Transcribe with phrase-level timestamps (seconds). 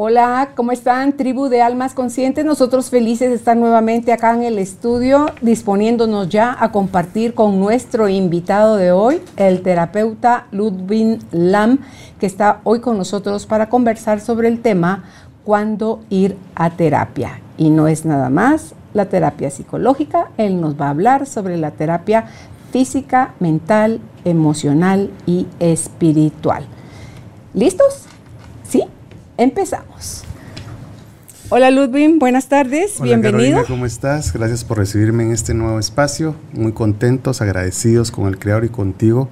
[0.00, 1.14] Hola, ¿cómo están?
[1.14, 2.44] Tribu de Almas Conscientes.
[2.44, 8.08] Nosotros felices de estar nuevamente acá en el estudio, disponiéndonos ya a compartir con nuestro
[8.08, 11.80] invitado de hoy, el terapeuta Ludwig Lam,
[12.20, 15.02] que está hoy con nosotros para conversar sobre el tema
[15.42, 17.40] cuándo ir a terapia.
[17.56, 21.72] Y no es nada más la terapia psicológica, él nos va a hablar sobre la
[21.72, 22.26] terapia
[22.70, 26.66] física, mental, emocional y espiritual.
[27.52, 28.04] ¿Listos?
[29.38, 30.24] Empezamos.
[31.48, 33.38] Hola Ludwig, buenas tardes, Hola, bienvenido.
[33.38, 34.32] Carolina, ¿Cómo estás?
[34.32, 36.34] Gracias por recibirme en este nuevo espacio.
[36.52, 39.30] Muy contentos, agradecidos con el Creador y contigo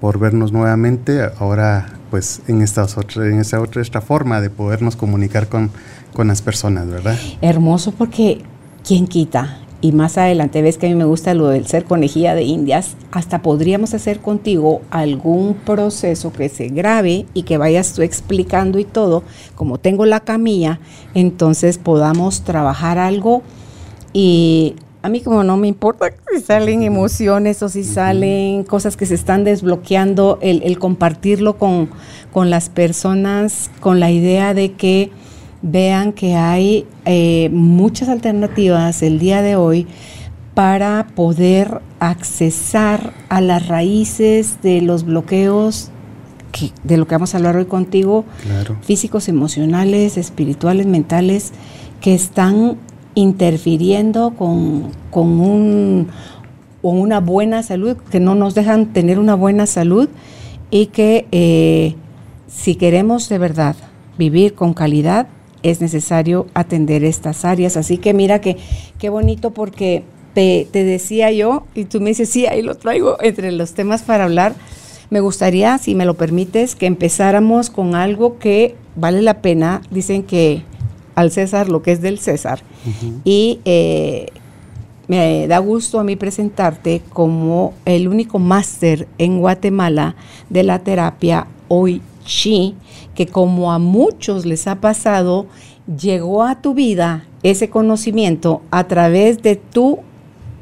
[0.00, 1.20] por vernos nuevamente.
[1.38, 5.70] Ahora, pues, en, estas otra, en esta otra esta forma de podernos comunicar con,
[6.14, 7.16] con las personas, ¿verdad?
[7.42, 8.42] Hermoso porque,
[8.84, 9.58] ¿quién quita?
[9.82, 12.96] Y más adelante ves que a mí me gusta lo del ser conejilla de indias.
[13.10, 18.84] Hasta podríamos hacer contigo algún proceso que se grabe y que vayas tú explicando y
[18.84, 19.24] todo.
[19.56, 20.78] Como tengo la camilla,
[21.14, 23.42] entonces podamos trabajar algo.
[24.12, 29.04] Y a mí como no me importa si salen emociones o si salen cosas que
[29.04, 31.90] se están desbloqueando, el, el compartirlo con,
[32.32, 35.10] con las personas, con la idea de que
[35.62, 39.86] vean que hay eh, muchas alternativas el día de hoy
[40.54, 45.90] para poder accesar a las raíces de los bloqueos
[46.50, 48.76] que, de lo que vamos a hablar hoy contigo, Claro.
[48.82, 51.52] físicos, emocionales, espirituales, mentales,
[52.02, 52.76] que están
[53.14, 56.08] interfiriendo con, con un,
[56.82, 60.08] con una buena salud, que no nos dejan tener una buena salud
[60.70, 61.94] y que eh,
[62.48, 63.76] si queremos de verdad
[64.18, 65.28] vivir con calidad,
[65.62, 67.76] es necesario atender estas áreas.
[67.76, 68.56] Así que mira que
[68.98, 73.16] qué bonito porque te, te decía yo, y tú me dices, sí, ahí lo traigo
[73.20, 74.54] entre los temas para hablar.
[75.10, 79.82] Me gustaría, si me lo permites, que empezáramos con algo que vale la pena.
[79.90, 80.62] Dicen que
[81.14, 82.62] al César lo que es del César.
[83.24, 84.28] Y eh,
[85.08, 90.16] me da gusto a mí presentarte como el único máster en Guatemala
[90.48, 92.74] de la terapia Hoy Chi,
[93.14, 95.46] que como a muchos les ha pasado,
[96.00, 100.00] llegó a tu vida ese conocimiento a través de tu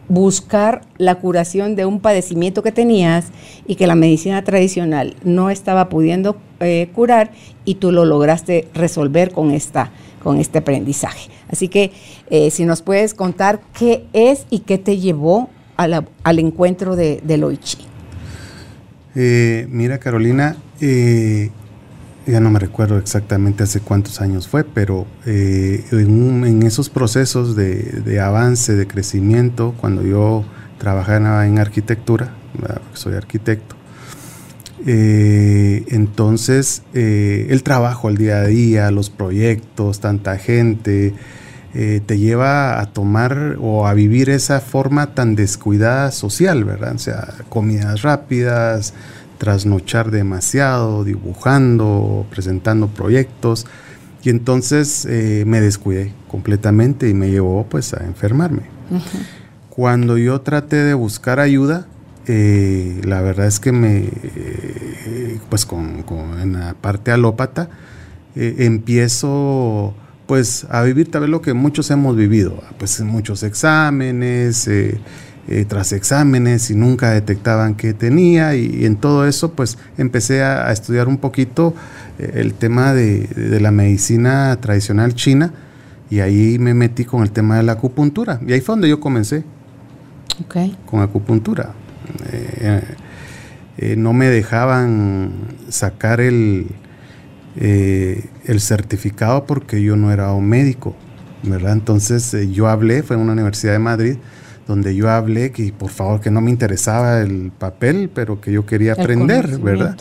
[0.09, 3.27] buscar la curación de un padecimiento que tenías
[3.67, 7.31] y que la medicina tradicional no estaba pudiendo eh, curar
[7.65, 11.31] y tú lo lograste resolver con, esta, con este aprendizaje.
[11.49, 11.93] Así que
[12.29, 17.45] eh, si nos puedes contar qué es y qué te llevó al encuentro de, del
[17.45, 17.79] Oichi.
[19.15, 21.51] Eh, mira, Carolina, eh,
[22.27, 27.83] ya no me recuerdo exactamente hace cuántos años fue, pero eh, en, esos procesos de,
[27.83, 30.45] de avance, de crecimiento, cuando yo
[30.79, 32.35] trabajaba en arquitectura,
[32.95, 33.77] soy arquitecto,
[34.87, 41.15] eh, entonces eh, el trabajo al día a día, los proyectos, tanta gente,
[41.73, 46.97] te lleva a tomar o a vivir esa forma tan descuidada social, ¿verdad?
[46.97, 48.93] O sea, comidas rápidas,
[49.41, 53.67] trasnochar demasiado, dibujando, presentando proyectos.
[54.23, 58.63] Y entonces eh, me descuidé completamente y me llevó pues a enfermarme.
[59.71, 61.87] Cuando yo traté de buscar ayuda,
[62.27, 67.71] eh, la verdad es que me, eh, pues con, con- en la parte alópata,
[68.37, 69.95] empiezo
[70.27, 74.69] pues a vivir tal vez lo que muchos hemos vivido, pues muchos exámenes,
[75.51, 80.43] eh, tras exámenes y nunca detectaban que tenía y, y en todo eso pues empecé
[80.43, 81.75] a, a estudiar un poquito
[82.19, 85.53] eh, el tema de, de la medicina tradicional china
[86.09, 89.01] y ahí me metí con el tema de la acupuntura y ahí fue donde yo
[89.01, 89.45] comencé
[90.45, 90.75] Okay.
[90.87, 91.75] con acupuntura.
[92.33, 92.83] Eh,
[93.77, 95.33] eh, no me dejaban
[95.69, 96.67] sacar el,
[97.57, 100.95] eh, el certificado porque yo no era un médico,
[101.43, 101.73] ¿verdad?
[101.73, 104.17] Entonces eh, yo hablé, fue en una universidad de Madrid,
[104.71, 108.65] donde yo hablé que por favor que no me interesaba el papel, pero que yo
[108.67, 109.97] quería aprender, ¿verdad?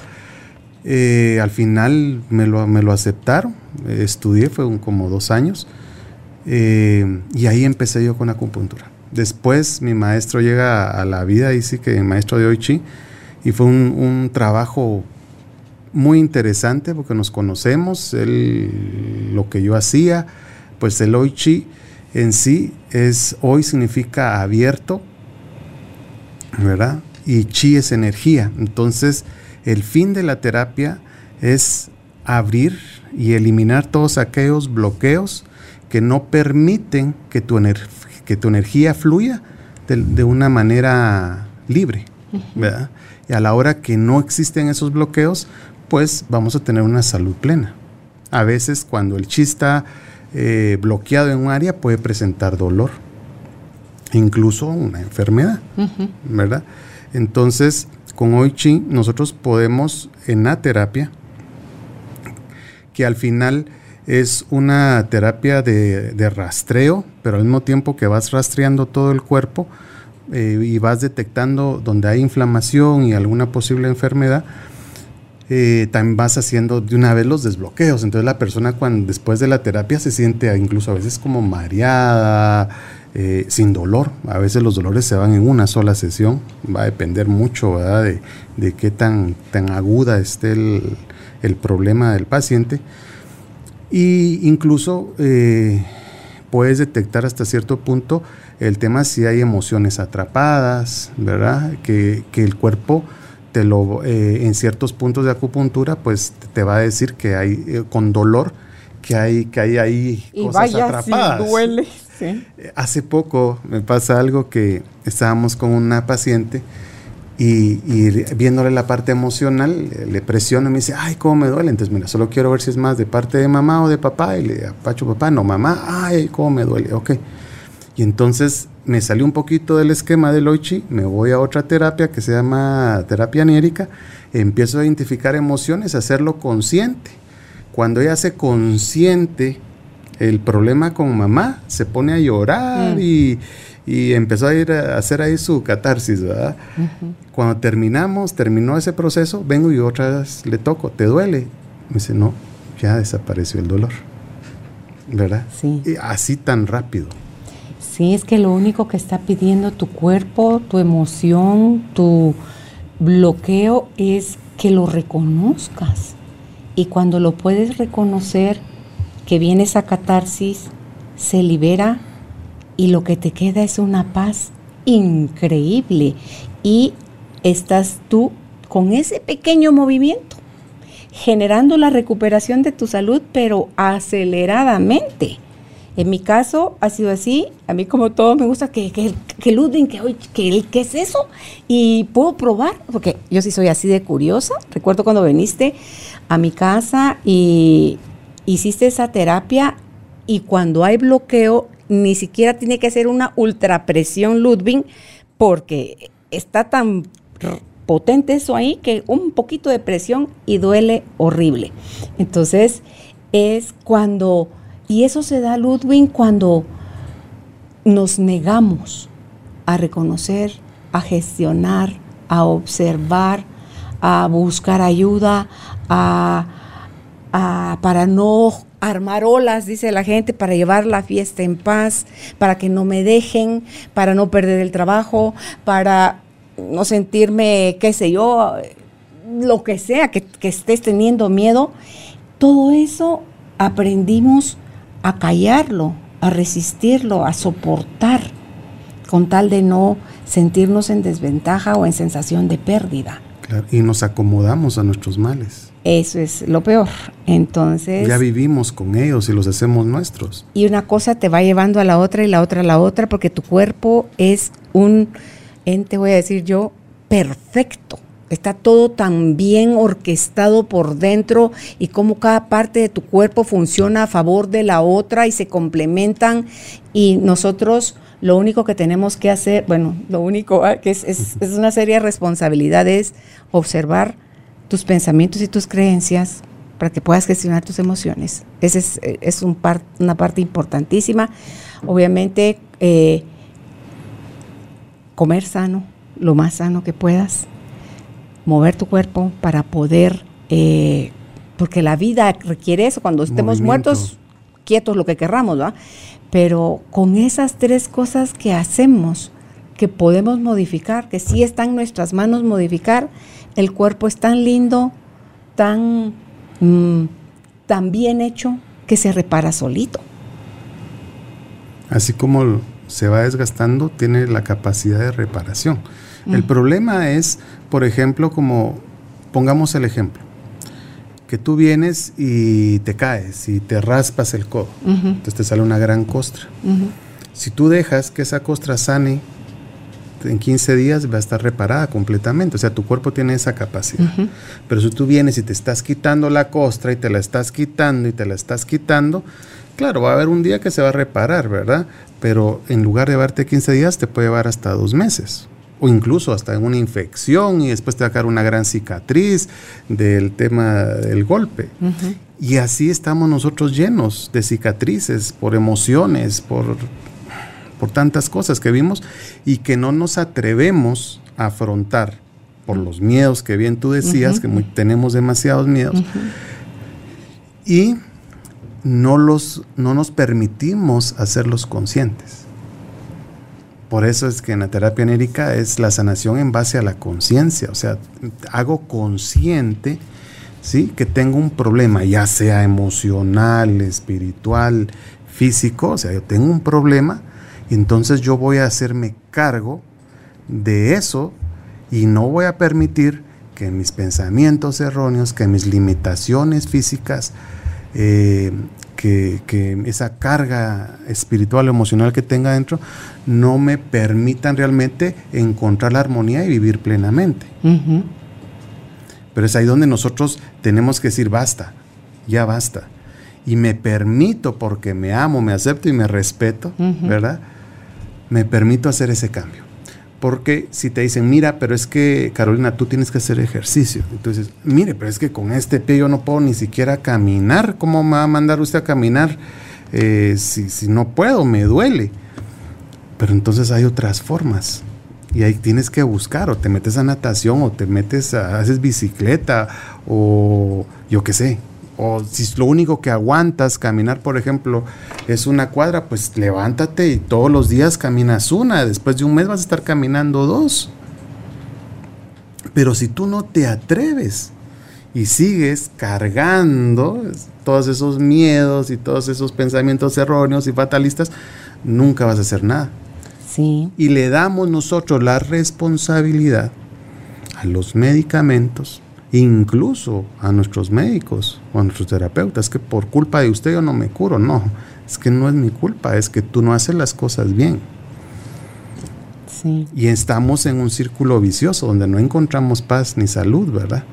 [0.84, 3.56] Eh, al final me lo, me lo aceptaron,
[3.88, 5.68] eh, estudié, fue un- como dos años,
[6.46, 8.86] eh, y ahí empecé yo con acupuntura.
[9.12, 12.82] Después mi maestro llega a, a la vida, y sí que el maestro de Oichi,
[13.44, 15.04] y fue un, un trabajo
[15.94, 20.28] muy interesante porque nos conocemos, él, lo que yo hacía,
[20.78, 21.66] pues el Oichi
[22.14, 25.02] en sí es, hoy significa abierto,
[26.58, 27.00] ¿verdad?
[27.26, 28.52] Y chi es energía.
[28.58, 29.26] Entonces,
[29.66, 31.00] el fin de la terapia
[31.42, 31.90] es
[32.26, 32.80] abrir
[33.16, 35.46] y eliminar todos aquellos bloqueos
[35.90, 37.60] que no permiten que tu,
[38.26, 39.42] que tu energía fluya
[39.88, 42.06] de, una manera libre.
[43.28, 45.48] Y a la hora que no existen esos bloqueos,
[45.88, 47.74] pues vamos a tener una salud plena.
[48.32, 49.86] A veces cuando el chi está
[50.34, 52.92] eh, bloqueado en un área puede presentar dolor,
[54.14, 55.60] incluso una enfermedad,
[56.24, 56.64] ¿verdad?
[57.14, 61.12] Entonces, con Hoy Chi nosotros podemos en la terapia,
[62.94, 63.66] que al final
[64.06, 69.68] es una terapia de, rastreo, pero al mismo tiempo que vas rastreando todo el cuerpo
[70.34, 74.44] eh, y vas detectando donde hay inflamación y alguna posible enfermedad,
[75.52, 78.04] eh, también vas haciendo de una vez los desbloqueos.
[78.04, 82.70] Entonces la persona cuando después de la terapia se siente incluso a veces como mareada,
[83.16, 84.12] eh, sin dolor.
[84.28, 86.42] A veces los dolores se van en una sola sesión.
[86.74, 88.22] Va a depender mucho De,
[88.58, 92.80] de, qué tan, tan aguda esté el, problema del paciente.
[93.90, 95.84] Y incluso eh,
[96.52, 98.22] puedes detectar hasta cierto punto
[98.60, 101.74] el tema si hay emociones atrapadas, ¿verdad?
[101.82, 103.04] Que, que el cuerpo
[103.52, 107.64] te lo, eh, en ciertos puntos de acupuntura, pues te va a decir que hay
[107.68, 108.54] eh, con dolor
[109.02, 111.48] que hay que hay ahí y cosas vaya, atrapadas.
[111.48, 111.88] duele.
[112.22, 112.44] Eh,
[112.76, 116.62] hace poco me pasa algo que estábamos con una paciente
[117.38, 117.76] y,
[118.36, 121.70] viéndole la parte emocional, le presiono y me dice, ay, cómo me duele.
[121.70, 124.38] Entonces, mira, solo quiero ver si es más de parte de mamá o de papá.
[124.38, 126.94] Y le apacho papá, no, mamá, ay, cómo me duele.
[126.94, 127.12] Ok.
[127.96, 132.10] Y entonces me salió un poquito del esquema del Oichi, me voy a otra terapia
[132.10, 133.90] que se llama terapia anérica,
[134.34, 137.12] empiezo a identificar emociones, a hacerlo consciente.
[137.72, 139.60] Cuando ella hace consciente
[140.20, 143.00] el problema con mamá, se pone a llorar mm.
[143.00, 143.40] y,
[143.86, 146.56] empezó a ir a hacer ahí su catarsis, ¿verdad?
[147.32, 151.48] Cuando terminamos, terminó ese proceso, vengo y otra vez le toco, ¿te duele?
[151.90, 152.34] Me dice, no,
[152.80, 153.90] ya desapareció el dolor,
[155.08, 155.46] ¿verdad?
[155.60, 155.82] Sí.
[155.86, 157.08] Y así tan rápido.
[158.00, 162.34] Sí, es que lo único que está pidiendo tu cuerpo, tu emoción, tu
[162.98, 166.16] bloqueo es que lo reconozcas.
[166.76, 168.62] Y cuando lo puedes reconocer,
[169.26, 170.70] que viene esa catarsis,
[171.18, 172.00] se libera
[172.78, 174.54] y lo que te queda es una paz
[174.86, 176.16] increíble.
[176.64, 176.94] Y
[177.44, 178.32] estás tú
[178.70, 180.38] con ese pequeño movimiento,
[181.12, 185.38] generando la recuperación de tu salud, pero aceleradamente.
[186.00, 187.48] En mi caso ha sido así.
[187.68, 191.28] A mí como todo me gusta que, que, que Ludwig, que, que, ¿qué es eso?
[191.68, 194.54] Y puedo probar, porque yo sí soy así de curiosa.
[194.72, 195.76] Recuerdo cuando viniste
[196.30, 198.00] a mi casa y
[198.46, 199.76] hiciste esa terapia
[200.26, 204.86] y cuando hay bloqueo, ni siquiera tiene que ser una ultrapresión Ludwig,
[205.38, 207.08] porque está tan
[207.86, 211.74] potente eso ahí que un poquito de presión y duele horrible.
[212.18, 212.84] Entonces
[213.34, 214.48] es cuando
[214.90, 216.66] y eso se da, Ludwig, cuando
[217.86, 219.08] nos negamos
[219.68, 220.52] a reconocer,
[220.92, 221.94] a gestionar,
[222.28, 223.44] a observar,
[224.02, 225.48] a buscar ayuda,
[225.88, 226.48] a,
[227.82, 232.08] para no armar olas, dice la gente, para llevar la fiesta en paz,
[232.40, 233.64] para que no me dejen,
[233.94, 236.22] para no perder el trabajo, para
[236.58, 238.56] no sentirme, qué sé yo,
[239.40, 241.74] lo que sea, que, que estés teniendo miedo.
[242.40, 243.22] Todo eso
[243.60, 244.58] aprendimos
[245.04, 248.22] a callarlo, a resistirlo, a soportar,
[249.10, 253.22] con tal de no sentirnos en desventaja o en sensación de pérdida.
[253.72, 255.72] y nos acomodamos a nuestros males.
[255.84, 256.90] Eso es lo peor.
[257.26, 258.08] Entonces...
[258.08, 260.46] Ya vivimos con ellos y los hacemos nuestros.
[260.54, 263.10] Y una cosa te va llevando a la otra y la otra a la otra
[263.10, 265.10] porque tu cuerpo es un
[265.66, 266.72] ente, voy a decir yo,
[267.08, 267.98] perfecto
[268.30, 274.04] está todo tan bien orquestado por dentro y cómo cada parte de tu cuerpo funciona
[274.04, 276.46] a favor de la otra y se complementan
[276.94, 281.38] y nosotros lo único que tenemos que hacer, bueno, lo único ah, que es, es,
[281.54, 283.14] una serie de responsabilidades,
[283.52, 284.16] observar
[284.68, 286.42] tus pensamientos y tus creencias
[286.78, 288.46] para que puedas gestionar tus emociones.
[288.62, 289.58] Esa es, es un
[290.00, 291.30] una parte importantísima.
[291.86, 293.24] Obviamente, eh,
[295.16, 295.84] comer sano,
[296.18, 297.48] lo más sano que puedas
[298.46, 301.12] mover tu cuerpo para poder, eh,
[301.58, 304.18] porque la vida requiere eso, cuando estemos muertos,
[304.66, 305.74] quietos lo que querramos, ¿verdad?
[306.32, 309.32] Pero con esas tres cosas que hacemos,
[309.76, 313.10] que podemos modificar, que sí está en nuestras manos modificar,
[313.56, 314.92] el cuerpo es tan lindo,
[315.56, 316.14] tan,
[316.60, 317.06] mm,
[317.66, 320.00] tan bien hecho, que se repara solito.
[321.90, 325.80] Así como se va desgastando, tiene la capacidad de reparación.
[326.32, 328.80] El problema es, por ejemplo, como
[329.32, 330.22] pongamos el ejemplo,
[331.28, 335.78] que tú vienes y te caes y te raspas el codo, entonces te sale una
[335.78, 336.44] gran costra.
[337.34, 339.22] Si tú dejas que esa costra sane,
[340.24, 342.56] en 15 días va a estar reparada completamente.
[342.56, 344.12] O sea, tu cuerpo tiene esa capacidad.
[344.68, 348.10] Pero si tú vienes y te estás quitando la costra y te la estás quitando
[348.10, 349.24] y te la estás quitando,
[349.76, 351.86] claro, va a haber un día que se va a reparar, ¿verdad?
[352.20, 355.48] Pero en lugar de llevarte 15 días, te puede llevar hasta dos meses.
[355.80, 359.48] O incluso hasta una infección y después te va a quedar una gran cicatriz
[359.88, 361.70] del tema del golpe.
[362.42, 366.78] Y así estamos nosotros llenos de cicatrices por emociones, por
[367.80, 369.02] por tantas cosas que vimos
[369.46, 372.20] y que no nos atrevemos a afrontar
[372.66, 376.04] por los miedos que bien tú decías, que tenemos demasiados miedos,
[377.66, 377.96] y
[378.84, 382.46] no, los, no nos permitimos hacerlos conscientes.
[383.90, 386.96] Por eso es que en la terapia enérica es la sanación en base a la
[386.96, 387.98] conciencia, o sea,
[388.52, 389.98] hago consciente
[390.62, 390.94] ¿sí?
[390.96, 394.88] que tengo un problema, ya sea emocional, espiritual,
[395.28, 397.24] físico, o sea, yo tengo un problema
[397.70, 399.82] entonces yo voy a hacerme cargo
[400.48, 401.34] de eso
[401.92, 403.24] y no voy a permitir
[403.56, 407.34] que mis pensamientos erróneos, que mis limitaciones físicas,
[407.94, 408.52] eh,
[409.00, 412.80] que, esa carga espiritual o emocional que tenga dentro,
[413.26, 417.46] no me permitan realmente encontrar la armonía y vivir plenamente.
[419.34, 421.74] Pero es ahí donde nosotros tenemos que decir, basta,
[422.28, 422.88] ya basta.
[423.46, 427.40] Y me permito, porque me amo, me acepto y me respeto, ¿verdad?
[428.30, 429.69] me permito hacer ese cambio.
[430.20, 434.04] Porque si te dicen, mira, pero es que Carolina, tú tienes que hacer ejercicio.
[434.12, 437.76] Entonces, mire, pero es que con este pie yo no puedo ni siquiera caminar.
[437.78, 439.38] ¿Cómo me va a mandar usted a caminar
[439.94, 441.46] eh, si, si no puedo?
[441.46, 442.12] Me duele.
[443.18, 444.84] Pero entonces hay otras formas.
[445.34, 448.82] Y ahí tienes que buscar, o te metes a natación, o te metes a, haces
[448.82, 449.68] bicicleta,
[450.08, 451.60] o yo qué sé,
[452.02, 454.86] o si lo único que aguantas caminar, por ejemplo,
[455.28, 458.86] es una cuadra, pues levántate y todos los días caminas una.
[458.86, 460.90] Después de un mes vas a estar caminando dos.
[462.74, 464.52] Pero si tú no te atreves
[465.14, 467.22] y sigues cargando
[467.66, 471.34] todos esos miedos y todos esos pensamientos erróneos y fatalistas,
[471.84, 472.90] nunca vas a hacer nada.
[473.54, 473.92] Sí.
[473.98, 476.72] Y le damos nosotros la responsabilidad
[477.58, 483.50] a los medicamentos, incluso a nuestros médicos o a nuestros terapeutas, que por culpa de
[483.50, 484.64] usted yo no me curo, no,
[485.06, 487.80] es que no es mi culpa, es que tú no haces las cosas bien.
[489.96, 494.04] Y estamos en un círculo vicioso donde no encontramos paz ni salud, ¿verdad?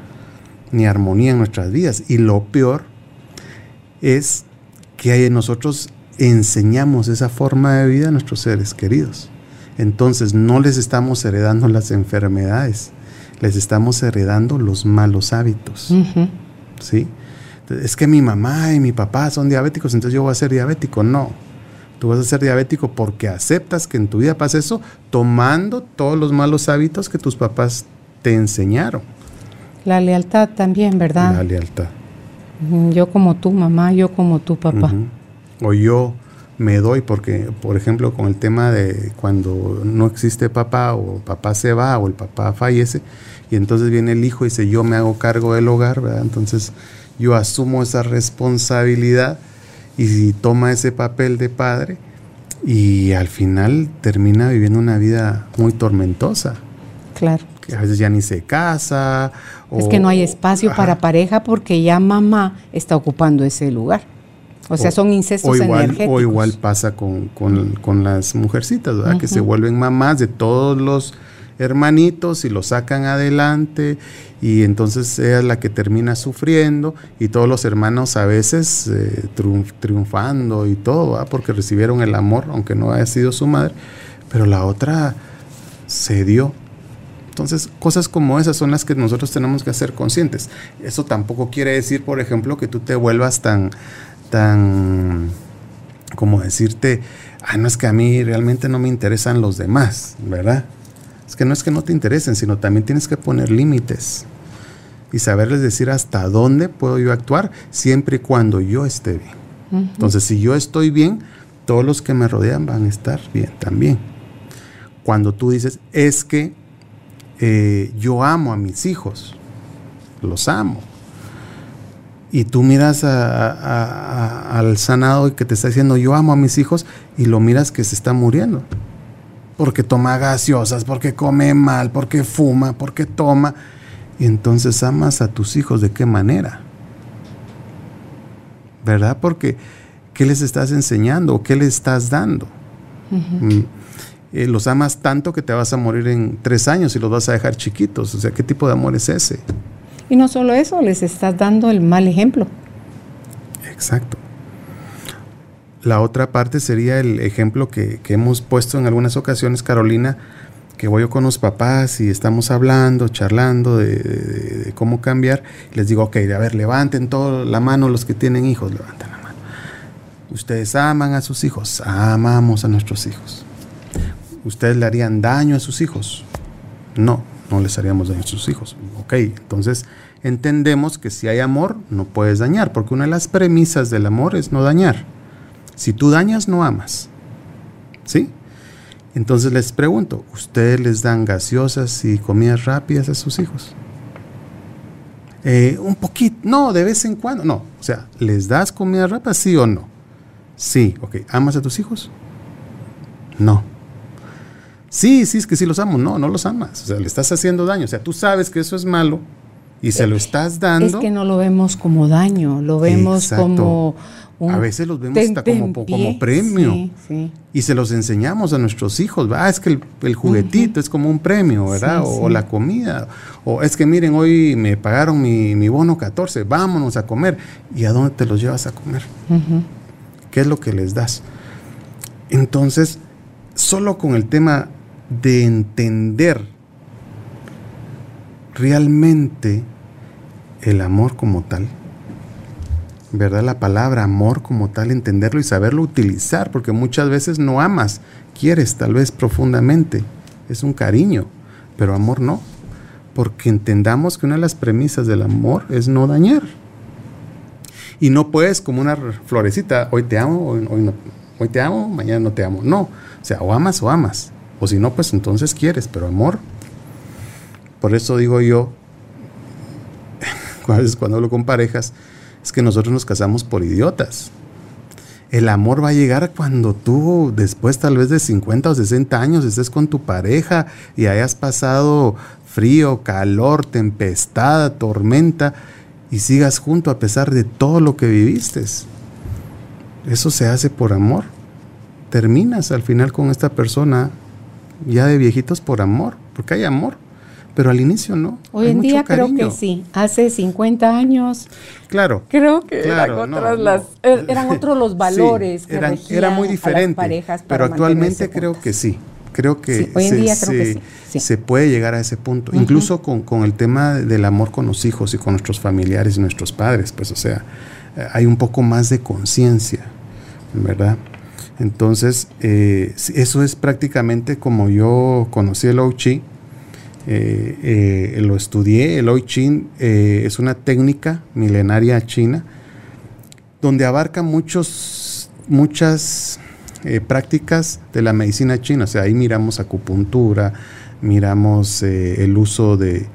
[0.73, 2.03] Ni armonía en nuestras vidas.
[2.09, 2.83] Y lo peor
[4.03, 4.45] es
[4.97, 9.31] que nosotros enseñamos esa forma de vida a nuestros seres queridos.
[9.79, 12.91] Entonces no les estamos heredando las enfermedades,
[13.41, 15.93] les estamos heredando los malos hábitos.
[16.81, 17.07] ¿Sí?
[17.71, 21.03] Es que mi mamá y mi papá son diabéticos, entonces yo voy a ser diabético.
[21.03, 21.31] No.
[21.99, 26.19] Tú vas a ser diabético porque aceptas que en tu vida pasa eso, tomando todos
[26.19, 27.87] los malos hábitos que tus papás
[28.23, 29.03] te enseñaron.
[29.85, 31.35] La lealtad también, ¿verdad?
[31.35, 31.87] La lealtad.
[32.91, 34.93] Yo como tu mamá, yo como tu papá.
[35.63, 36.15] O yo
[36.59, 41.55] me doy porque, por ejemplo, con el tema de cuando no existe papá o papá
[41.55, 43.03] se va o el papá fallece
[43.51, 46.23] y entonces viene el hijo y dice yo me hago cargo del hogar, ¿verdad?
[46.23, 46.73] Entonces
[47.19, 49.39] yo asumo esa responsabilidad
[49.99, 51.97] y toma ese papel de padre
[52.65, 56.55] y al final termina viviendo una vida muy tormentosa.
[57.15, 57.45] Claro.
[57.61, 59.33] Que a veces ya ni se casa.
[59.71, 64.03] es que no hay espacio para pareja porque ya mamá está ocupando ese lugar.
[64.69, 66.17] O sea, son incestos o igual, energéticos.
[66.17, 67.31] O igual pasa con,
[68.03, 69.19] las mujercitas, ¿verdad?
[69.19, 71.15] Que se vuelven mamás de todos los
[71.59, 73.97] hermanitos y los sacan adelante
[74.43, 79.25] y entonces ella es la que termina sufriendo y todos los hermanos a veces eh,
[79.81, 83.75] triunfando y todo, porque recibieron el amor, aunque no haya sido su madre,
[84.31, 85.15] pero la otra
[85.87, 86.53] se dio.
[87.29, 90.49] Entonces, cosas como esas son las que nosotros tenemos que hacer conscientes.
[90.83, 93.71] Eso tampoco quiere decir, por ejemplo, que tú te vuelvas tan
[94.31, 95.31] tan,
[96.15, 97.03] como decirte,
[97.43, 100.65] ah, no es que a mí realmente no me interesan los demás, ¿verdad?
[101.27, 104.27] Es que no es que no te interesen, sino también tienes que poner límites
[105.13, 109.47] y saberles decir hasta dónde puedo yo actuar siempre y cuando yo esté bien.
[109.73, 111.21] Entonces, si yo estoy bien,
[111.65, 113.99] todos los que me rodean van a estar bien también.
[115.03, 116.53] Cuando tú dices, es que
[117.41, 119.35] eh, yo amo a mis hijos,
[120.23, 120.81] los amo,
[122.33, 126.87] y tú miras al sanado y que te está diciendo yo amo a mis hijos
[127.17, 128.63] y lo miras que se está muriendo.
[129.57, 133.55] Porque toma gaseosas, porque come mal, porque fuma, porque toma.
[134.19, 136.61] Y entonces amas a tus hijos de qué manera.
[138.85, 139.17] ¿Verdad?
[139.21, 139.57] Porque
[140.13, 142.47] ¿qué les estás enseñando o qué les estás dando?
[143.11, 143.61] Mm,
[144.33, 147.29] eh, los amas tanto que te vas a morir en tres años y los vas
[147.29, 148.15] a dejar chiquitos.
[148.15, 149.41] O sea, ¿qué tipo de amor es ese?
[150.09, 152.47] Y no solo eso, les estás dando el mal ejemplo.
[153.71, 154.17] Exacto.
[155.83, 160.19] La otra parte sería el ejemplo que, hemos puesto en algunas ocasiones, Carolina,
[160.77, 165.43] que voy yo con los papás y estamos hablando, charlando de, cómo cambiar.
[165.75, 169.19] Les digo, ok, a ver, levanten toda la mano los que tienen hijos, levanten la
[169.19, 169.39] mano.
[170.31, 173.45] Ustedes aman a sus hijos, amamos a nuestros hijos.
[174.45, 176.25] ¿Ustedes le harían daño a sus hijos?
[176.97, 178.77] No, no les haríamos daño a sus hijos.
[178.99, 179.85] Ok, entonces
[180.23, 184.37] entendemos que si hay amor, no puedes dañar, porque una de las premisas del amor
[184.37, 185.05] es no dañar.
[185.75, 187.09] Si tú dañas, no amas.
[188.05, 188.31] ¿Sí?
[189.15, 193.75] Entonces les pregunto, ¿ustedes les dan gaseosas y comidas rápidas a sus hijos?
[195.45, 197.63] Eh, un poquito, no, de vez en cuando, no.
[197.79, 199.89] O sea, ¿les das comida rápida, sí o no?
[200.57, 201.19] Sí, ok.
[201.31, 202.11] ¿Amas a tus hijos?
[203.39, 203.76] No.
[204.97, 205.99] Sí, sí, es que sí los amo.
[205.99, 206.83] No, no los amas.
[206.83, 207.85] O sea, le estás haciendo daño.
[207.85, 209.21] O sea, tú sabes que eso es malo
[209.83, 210.87] y se lo estás dando.
[210.87, 213.95] Es que no lo vemos como daño, lo vemos como...
[214.41, 216.89] a veces los vemos hasta como, como premio.
[217.53, 219.29] Y se los enseñamos a nuestros hijos.
[219.35, 222.03] Ah, es que el, juguetito es como un premio, ¿verdad?
[222.03, 223.07] o, la comida.
[223.45, 227.37] O es que miren, hoy me pagaron mi, bono 14, vámonos a comer.
[227.75, 229.03] ¿Y a dónde te los llevas a comer?
[230.31, 231.23] ¿Qué es lo que les das?
[232.31, 232.99] Entonces,
[233.55, 234.71] solo con el tema
[235.11, 236.47] de entender
[238.55, 239.63] realmente
[240.63, 241.69] el amor como tal,
[243.13, 243.43] ¿verdad?
[243.43, 248.01] La palabra amor como tal, entenderlo y saberlo utilizar, porque muchas veces no amas,
[248.39, 250.03] quieres tal vez profundamente,
[250.49, 251.27] es un cariño,
[251.77, 252.41] pero amor no,
[253.15, 256.43] porque entendamos que una de las premisas del amor es no dañar.
[257.99, 260.93] Y no puedes como una florecita, hoy te amo, hoy, no,
[261.39, 262.61] hoy te amo, mañana no te amo.
[262.63, 262.91] No, o
[263.23, 264.33] sea, o amas o amas.
[264.61, 266.39] O si no, pues entonces quieres, pero amor.
[267.81, 268.73] Por eso digo yo,
[270.69, 271.93] a veces cuando hablo con parejas,
[272.43, 274.31] es que nosotros nos casamos por idiotas.
[275.31, 279.45] El amor va a llegar cuando tú, después tal vez de 50 o 60 años,
[279.45, 280.67] estés con tu pareja
[280.97, 282.15] y hayas pasado
[282.47, 285.55] frío, calor, tempestad, tormenta
[286.11, 288.65] y sigas junto a pesar de todo lo que viviste.
[290.09, 291.25] Eso se hace por amor.
[292.11, 294.11] Terminas al final con esta persona
[294.87, 296.97] ya de viejitos por amor, porque hay amor,
[297.55, 298.39] pero al inicio no.
[298.53, 301.49] Hoy en día creo que sí, hace 50 años.
[301.89, 302.23] Claro.
[302.29, 307.25] Creo que eran, otras las, er, eran otros los valores que eran, era muy diferente,
[307.49, 308.99] pero actualmente creo que sí.
[309.33, 313.03] Creo que, hoy en día creo que sí, se puede llegar a ese punto, incluso
[313.03, 316.53] con, con el tema del amor con los hijos y con nuestros familiares y nuestros
[316.53, 317.45] padres, pues o sea,
[318.13, 319.81] hay un poco más de conciencia,
[320.55, 320.97] ¿verdad?
[321.59, 326.23] Entonces, eh, eso es prácticamente como yo conocí el Ouchi,
[327.07, 328.99] eh, eh, lo estudié.
[328.99, 332.45] El Ouchi es una técnica milenaria china
[333.63, 336.41] donde abarca muchos, muchas
[337.09, 338.85] prácticas de la medicina china.
[338.85, 340.53] O sea, ahí miramos acupuntura,
[341.01, 343.07] miramos el uso de,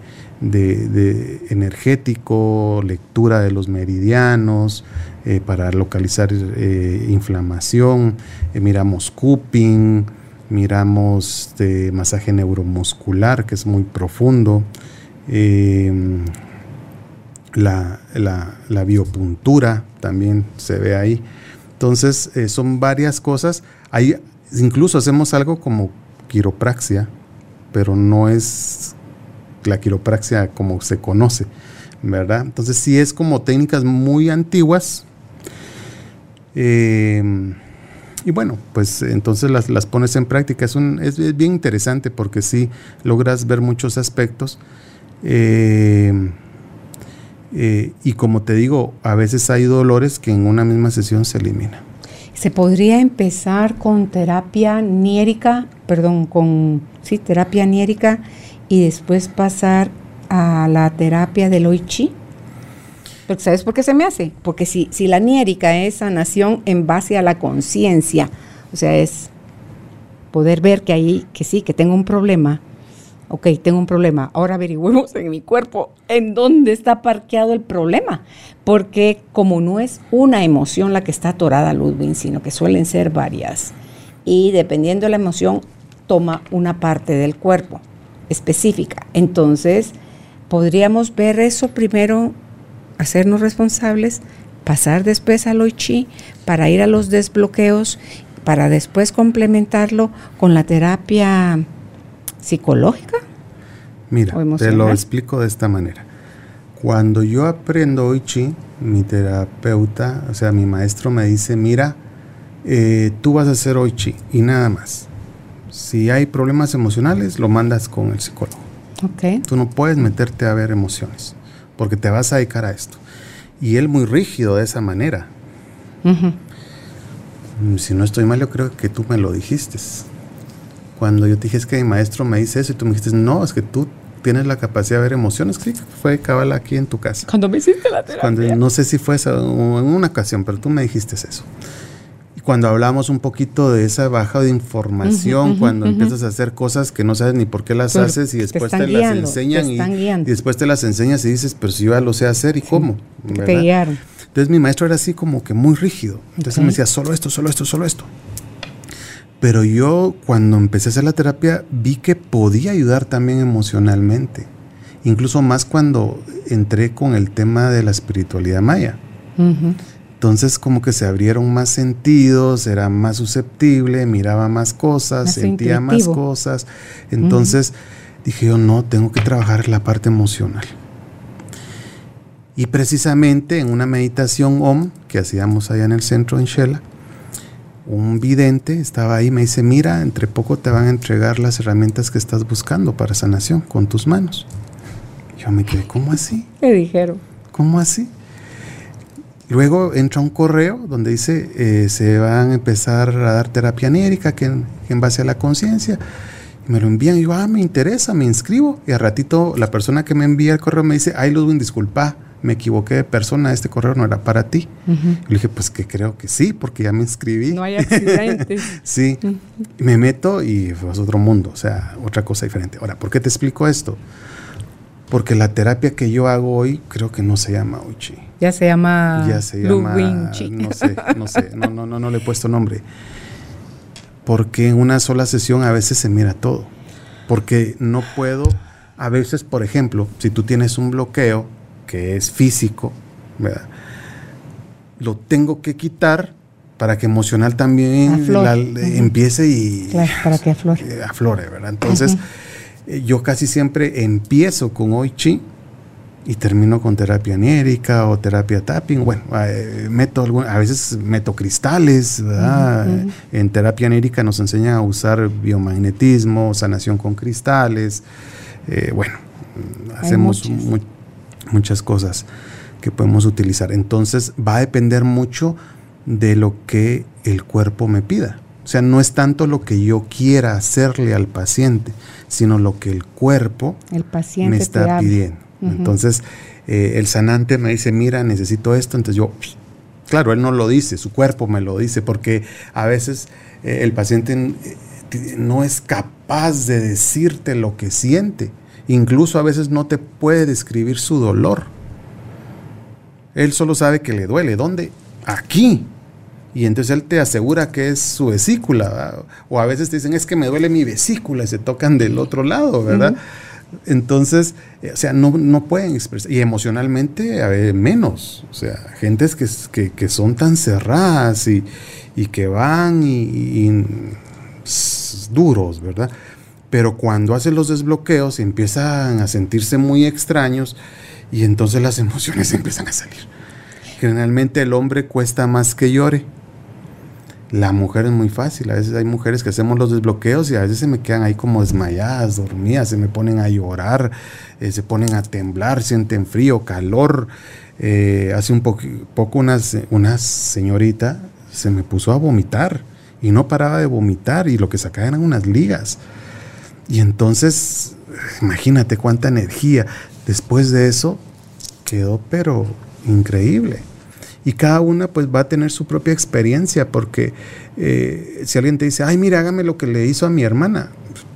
[0.41, 4.83] de, energético, lectura de los meridianos,
[5.23, 8.15] eh, para localizar eh, inflamación,
[8.53, 10.05] eh, miramos cupping,
[10.49, 14.63] miramos este, masaje neuromuscular, que es muy profundo,
[15.27, 16.25] em,
[17.53, 21.21] la, la, biopuntura también se ve ahí.
[21.73, 23.63] Entonces, son varias cosas.
[23.91, 24.15] Ahí
[24.53, 25.91] incluso hacemos algo como
[26.27, 27.09] quiropraxia,
[27.73, 28.90] pero no es
[29.65, 31.45] la quiropraxia como se conoce,
[32.01, 32.41] ¿verdad?
[32.41, 35.05] Entonces sí es como técnicas muy antiguas.
[36.55, 37.53] Eh,
[38.23, 40.65] y bueno, pues entonces las, pones en práctica.
[40.65, 42.69] Es, es, bien interesante porque sí
[43.03, 44.59] logras ver muchos aspectos.
[45.23, 46.31] Eh,
[47.53, 51.39] eh, y como te digo, a veces hay dolores que en una misma sesión se
[51.39, 51.81] eliminan.
[52.33, 58.19] Se podría empezar con terapia niérica, perdón, con sí, terapia niérica
[58.71, 59.91] y después pasar
[60.29, 62.09] a la terapia del Oichi.
[63.27, 64.31] Porque ¿sabes por qué se me hace?
[64.43, 68.29] Porque si, si la niérica es sanación en base a la conciencia,
[68.71, 69.29] o sea, es
[70.31, 72.61] poder ver que ahí, que sí, que tengo un problema.
[73.27, 74.31] Ok, tengo un problema.
[74.33, 78.23] Ahora averigüemos en mi cuerpo en dónde está parqueado el problema.
[78.63, 83.09] Porque como no es una emoción la que está atorada, Ludwig, sino que suelen ser
[83.09, 83.73] varias.
[84.23, 85.59] Y dependiendo de la emoción,
[86.07, 87.81] toma una parte del cuerpo
[88.31, 89.05] específica.
[89.13, 89.91] Entonces,
[90.49, 92.33] podríamos ver eso primero,
[92.97, 94.21] hacernos responsables,
[94.63, 96.07] pasar después al OICHI
[96.45, 97.99] para ir a los desbloqueos,
[98.43, 101.59] para después complementarlo con la terapia
[102.39, 103.17] psicológica.
[104.09, 106.05] Mira, te lo explico de esta manera.
[106.81, 111.95] Cuando yo aprendo OICHI, mi terapeuta, o sea, mi maestro me dice, mira,
[112.65, 115.07] eh, tú vas a hacer OICHI y nada más.
[115.71, 118.59] Si hay problemas emocionales, lo mandas con el psicólogo.
[119.15, 119.39] Okay.
[119.39, 121.33] Tú no puedes meterte a ver emociones,
[121.77, 122.97] porque te vas a dedicar a esto.
[123.61, 125.27] Y él muy rígido de esa manera.
[126.03, 129.77] Mm, si no estoy mal, yo creo que tú me lo dijiste.
[130.99, 133.15] Cuando yo te dije es que mi maestro me dice eso y tú me dijiste,
[133.15, 133.87] no, es que tú
[134.21, 135.57] tienes la capacidad de ver emociones.
[135.63, 137.25] Sí, fue cabal aquí en tu casa.
[137.27, 138.21] Cuando me hiciste la terapia.
[138.21, 141.43] Cuando, no sé si fue esa, en una ocasión, pero tú me dijiste eso
[142.43, 147.03] cuando hablamos un poquito de esa baja de información, cuando empiezas a hacer cosas que
[147.03, 150.65] no sabes ni por qué las haces y después te, las enseñan y, después te
[150.65, 152.97] las enseñas y dices, pero si yo ya lo sé hacer y cómo.
[153.45, 153.97] Te guiaron.
[154.27, 156.21] Entonces mi maestro era así como que muy rígido.
[156.37, 158.05] Entonces me decía, solo esto, solo esto, solo esto.
[159.41, 164.47] Pero yo cuando empecé a hacer la terapia vi que podía ayudar también emocionalmente.
[165.03, 168.97] Incluso más cuando entré con el tema de la espiritualidad maya.
[170.21, 176.07] Entonces como que se abrieron más sentidos, era más susceptible, miraba más cosas, sentía más
[176.07, 176.67] cosas.
[177.09, 177.73] Entonces
[178.23, 180.63] dije yo, no, tengo que trabajar la parte emocional.
[182.55, 186.83] Y precisamente en una meditación OM que hacíamos allá en el centro en Shela,
[187.87, 192.11] un vidente estaba ahí, me dice, mira, entre poco te van a entregar las herramientas
[192.11, 194.45] que estás buscando para sanación con tus manos.
[195.39, 196.45] Yo me quedé, ¿cómo así?
[196.61, 197.17] Me dijeron.
[197.51, 198.07] ¿Cómo así?
[199.51, 204.31] Luego entra un correo donde dice eh, se van a empezar a dar terapia anérica
[204.31, 205.99] que en, base a la conciencia.
[206.67, 208.79] Me lo envían y yo, ah, me interesa, me inscribo.
[208.87, 212.15] Y al ratito la persona que me envía el correo me dice, ay Ludwig, disculpa,
[212.41, 214.69] me equivoqué de persona, este correo no era para ti.
[214.87, 217.51] Le dije, pues que creo que sí, porque ya me inscribí.
[217.51, 218.61] No hay accidentes.
[218.83, 219.19] sí,
[219.77, 222.77] me meto y es otro mundo, o sea, otra cosa diferente.
[222.79, 223.97] Ahora, ¿por qué te explico esto?
[225.09, 228.30] Porque la terapia que yo hago hoy creo que no se llama Uchi.
[228.41, 232.17] Ya se llama Ya se llama no sé, no sé, no, no, no, no le
[232.17, 232.81] he puesto nombre.
[234.25, 236.65] Porque en una sola sesión a veces se mira todo.
[237.27, 238.43] Porque no puedo,
[238.97, 241.45] a veces, por ejemplo, si tú tienes un bloqueo
[241.87, 242.91] que es físico,
[243.39, 243.69] ¿verdad?
[245.01, 246.33] lo tengo que quitar
[246.77, 248.25] para que emocional también
[248.77, 249.91] empiece y
[250.23, 251.03] para que aflore.
[251.03, 251.71] aflore ¿verdad?
[251.71, 252.17] Entonces,
[252.87, 255.41] eh, yo casi siempre empiezo con Oi Chi
[256.25, 259.03] y termino con terapia anérica o terapia tapping.
[259.03, 263.05] Bueno, eh, meto a veces meto cristales, ¿verdad?
[263.31, 268.03] En terapia anérica nos enseñan a usar biomagnetismo, sanación con cristales.
[268.67, 269.13] Eh, bueno,
[269.99, 270.49] hacemos
[271.51, 272.25] muchas cosas
[272.81, 273.71] que podemos utilizar.
[273.71, 275.55] Entonces va a depender mucho
[276.05, 278.39] de lo que el cuerpo me pida.
[278.63, 281.93] O sea, no es tanto lo que yo quiera hacerle al paciente,
[282.27, 283.75] sino lo que el cuerpo
[284.37, 285.50] me está pidiendo.
[285.61, 286.23] Entonces,
[286.67, 289.31] eh, el sanante me dice, mira, necesito esto, entonces yo,
[290.09, 292.43] claro, él no lo dice, su cuerpo me lo dice, porque
[292.73, 293.27] a veces
[293.63, 298.51] eh, el paciente eh, no es capaz de decirte lo que siente,
[298.87, 301.65] incluso a veces no te puede describir su dolor.
[303.35, 304.55] Él solo sabe que le duele.
[304.55, 304.91] ¿Dónde?
[305.25, 305.85] Aquí.
[306.53, 309.23] Y entonces él te asegura que es su vesícula.
[309.49, 312.17] O a veces te dicen, es que me duele mi vesícula y se tocan del
[312.17, 313.15] otro lado, ¿verdad?
[313.85, 316.31] Entonces, eh, o sea, no, no, pueden expresar.
[316.31, 318.45] Y emocionalmente, a menos.
[318.51, 321.63] O sea, gentes que, que, son tan cerradas y,
[322.15, 323.85] y que van y,
[325.31, 326.11] duros, ¿verdad?
[326.69, 330.75] Pero cuando hacen los desbloqueos empiezan a sentirse muy extraños
[331.31, 333.19] y entonces las emociones empiezan a salir.
[333.99, 336.25] Generalmente el hombre cuesta más que llore.
[337.51, 338.71] La mujer es muy fácil.
[338.71, 341.35] A veces hay mujeres que hacemos los desbloqueos y a veces se me quedan ahí
[341.35, 344.11] como desmayadas, dormidas, se me ponen a llorar,
[344.61, 347.27] eh, se ponen a temblar, sienten frío, calor.
[347.77, 352.81] Eh, hace un poco una, señorita se me puso a vomitar
[353.21, 355.97] y no paraba de vomitar y lo que sacaba eran unas ligas.
[356.87, 357.95] Y entonces,
[358.41, 359.87] imagínate cuánta energía.
[360.25, 361.19] Después de eso,
[361.83, 362.65] quedó pero
[363.05, 363.90] increíble
[364.43, 367.33] y cada una pues va a tener su propia experiencia porque
[367.77, 370.91] eh, si alguien te dice, ay, mira, hágame lo que le hizo a mi hermana,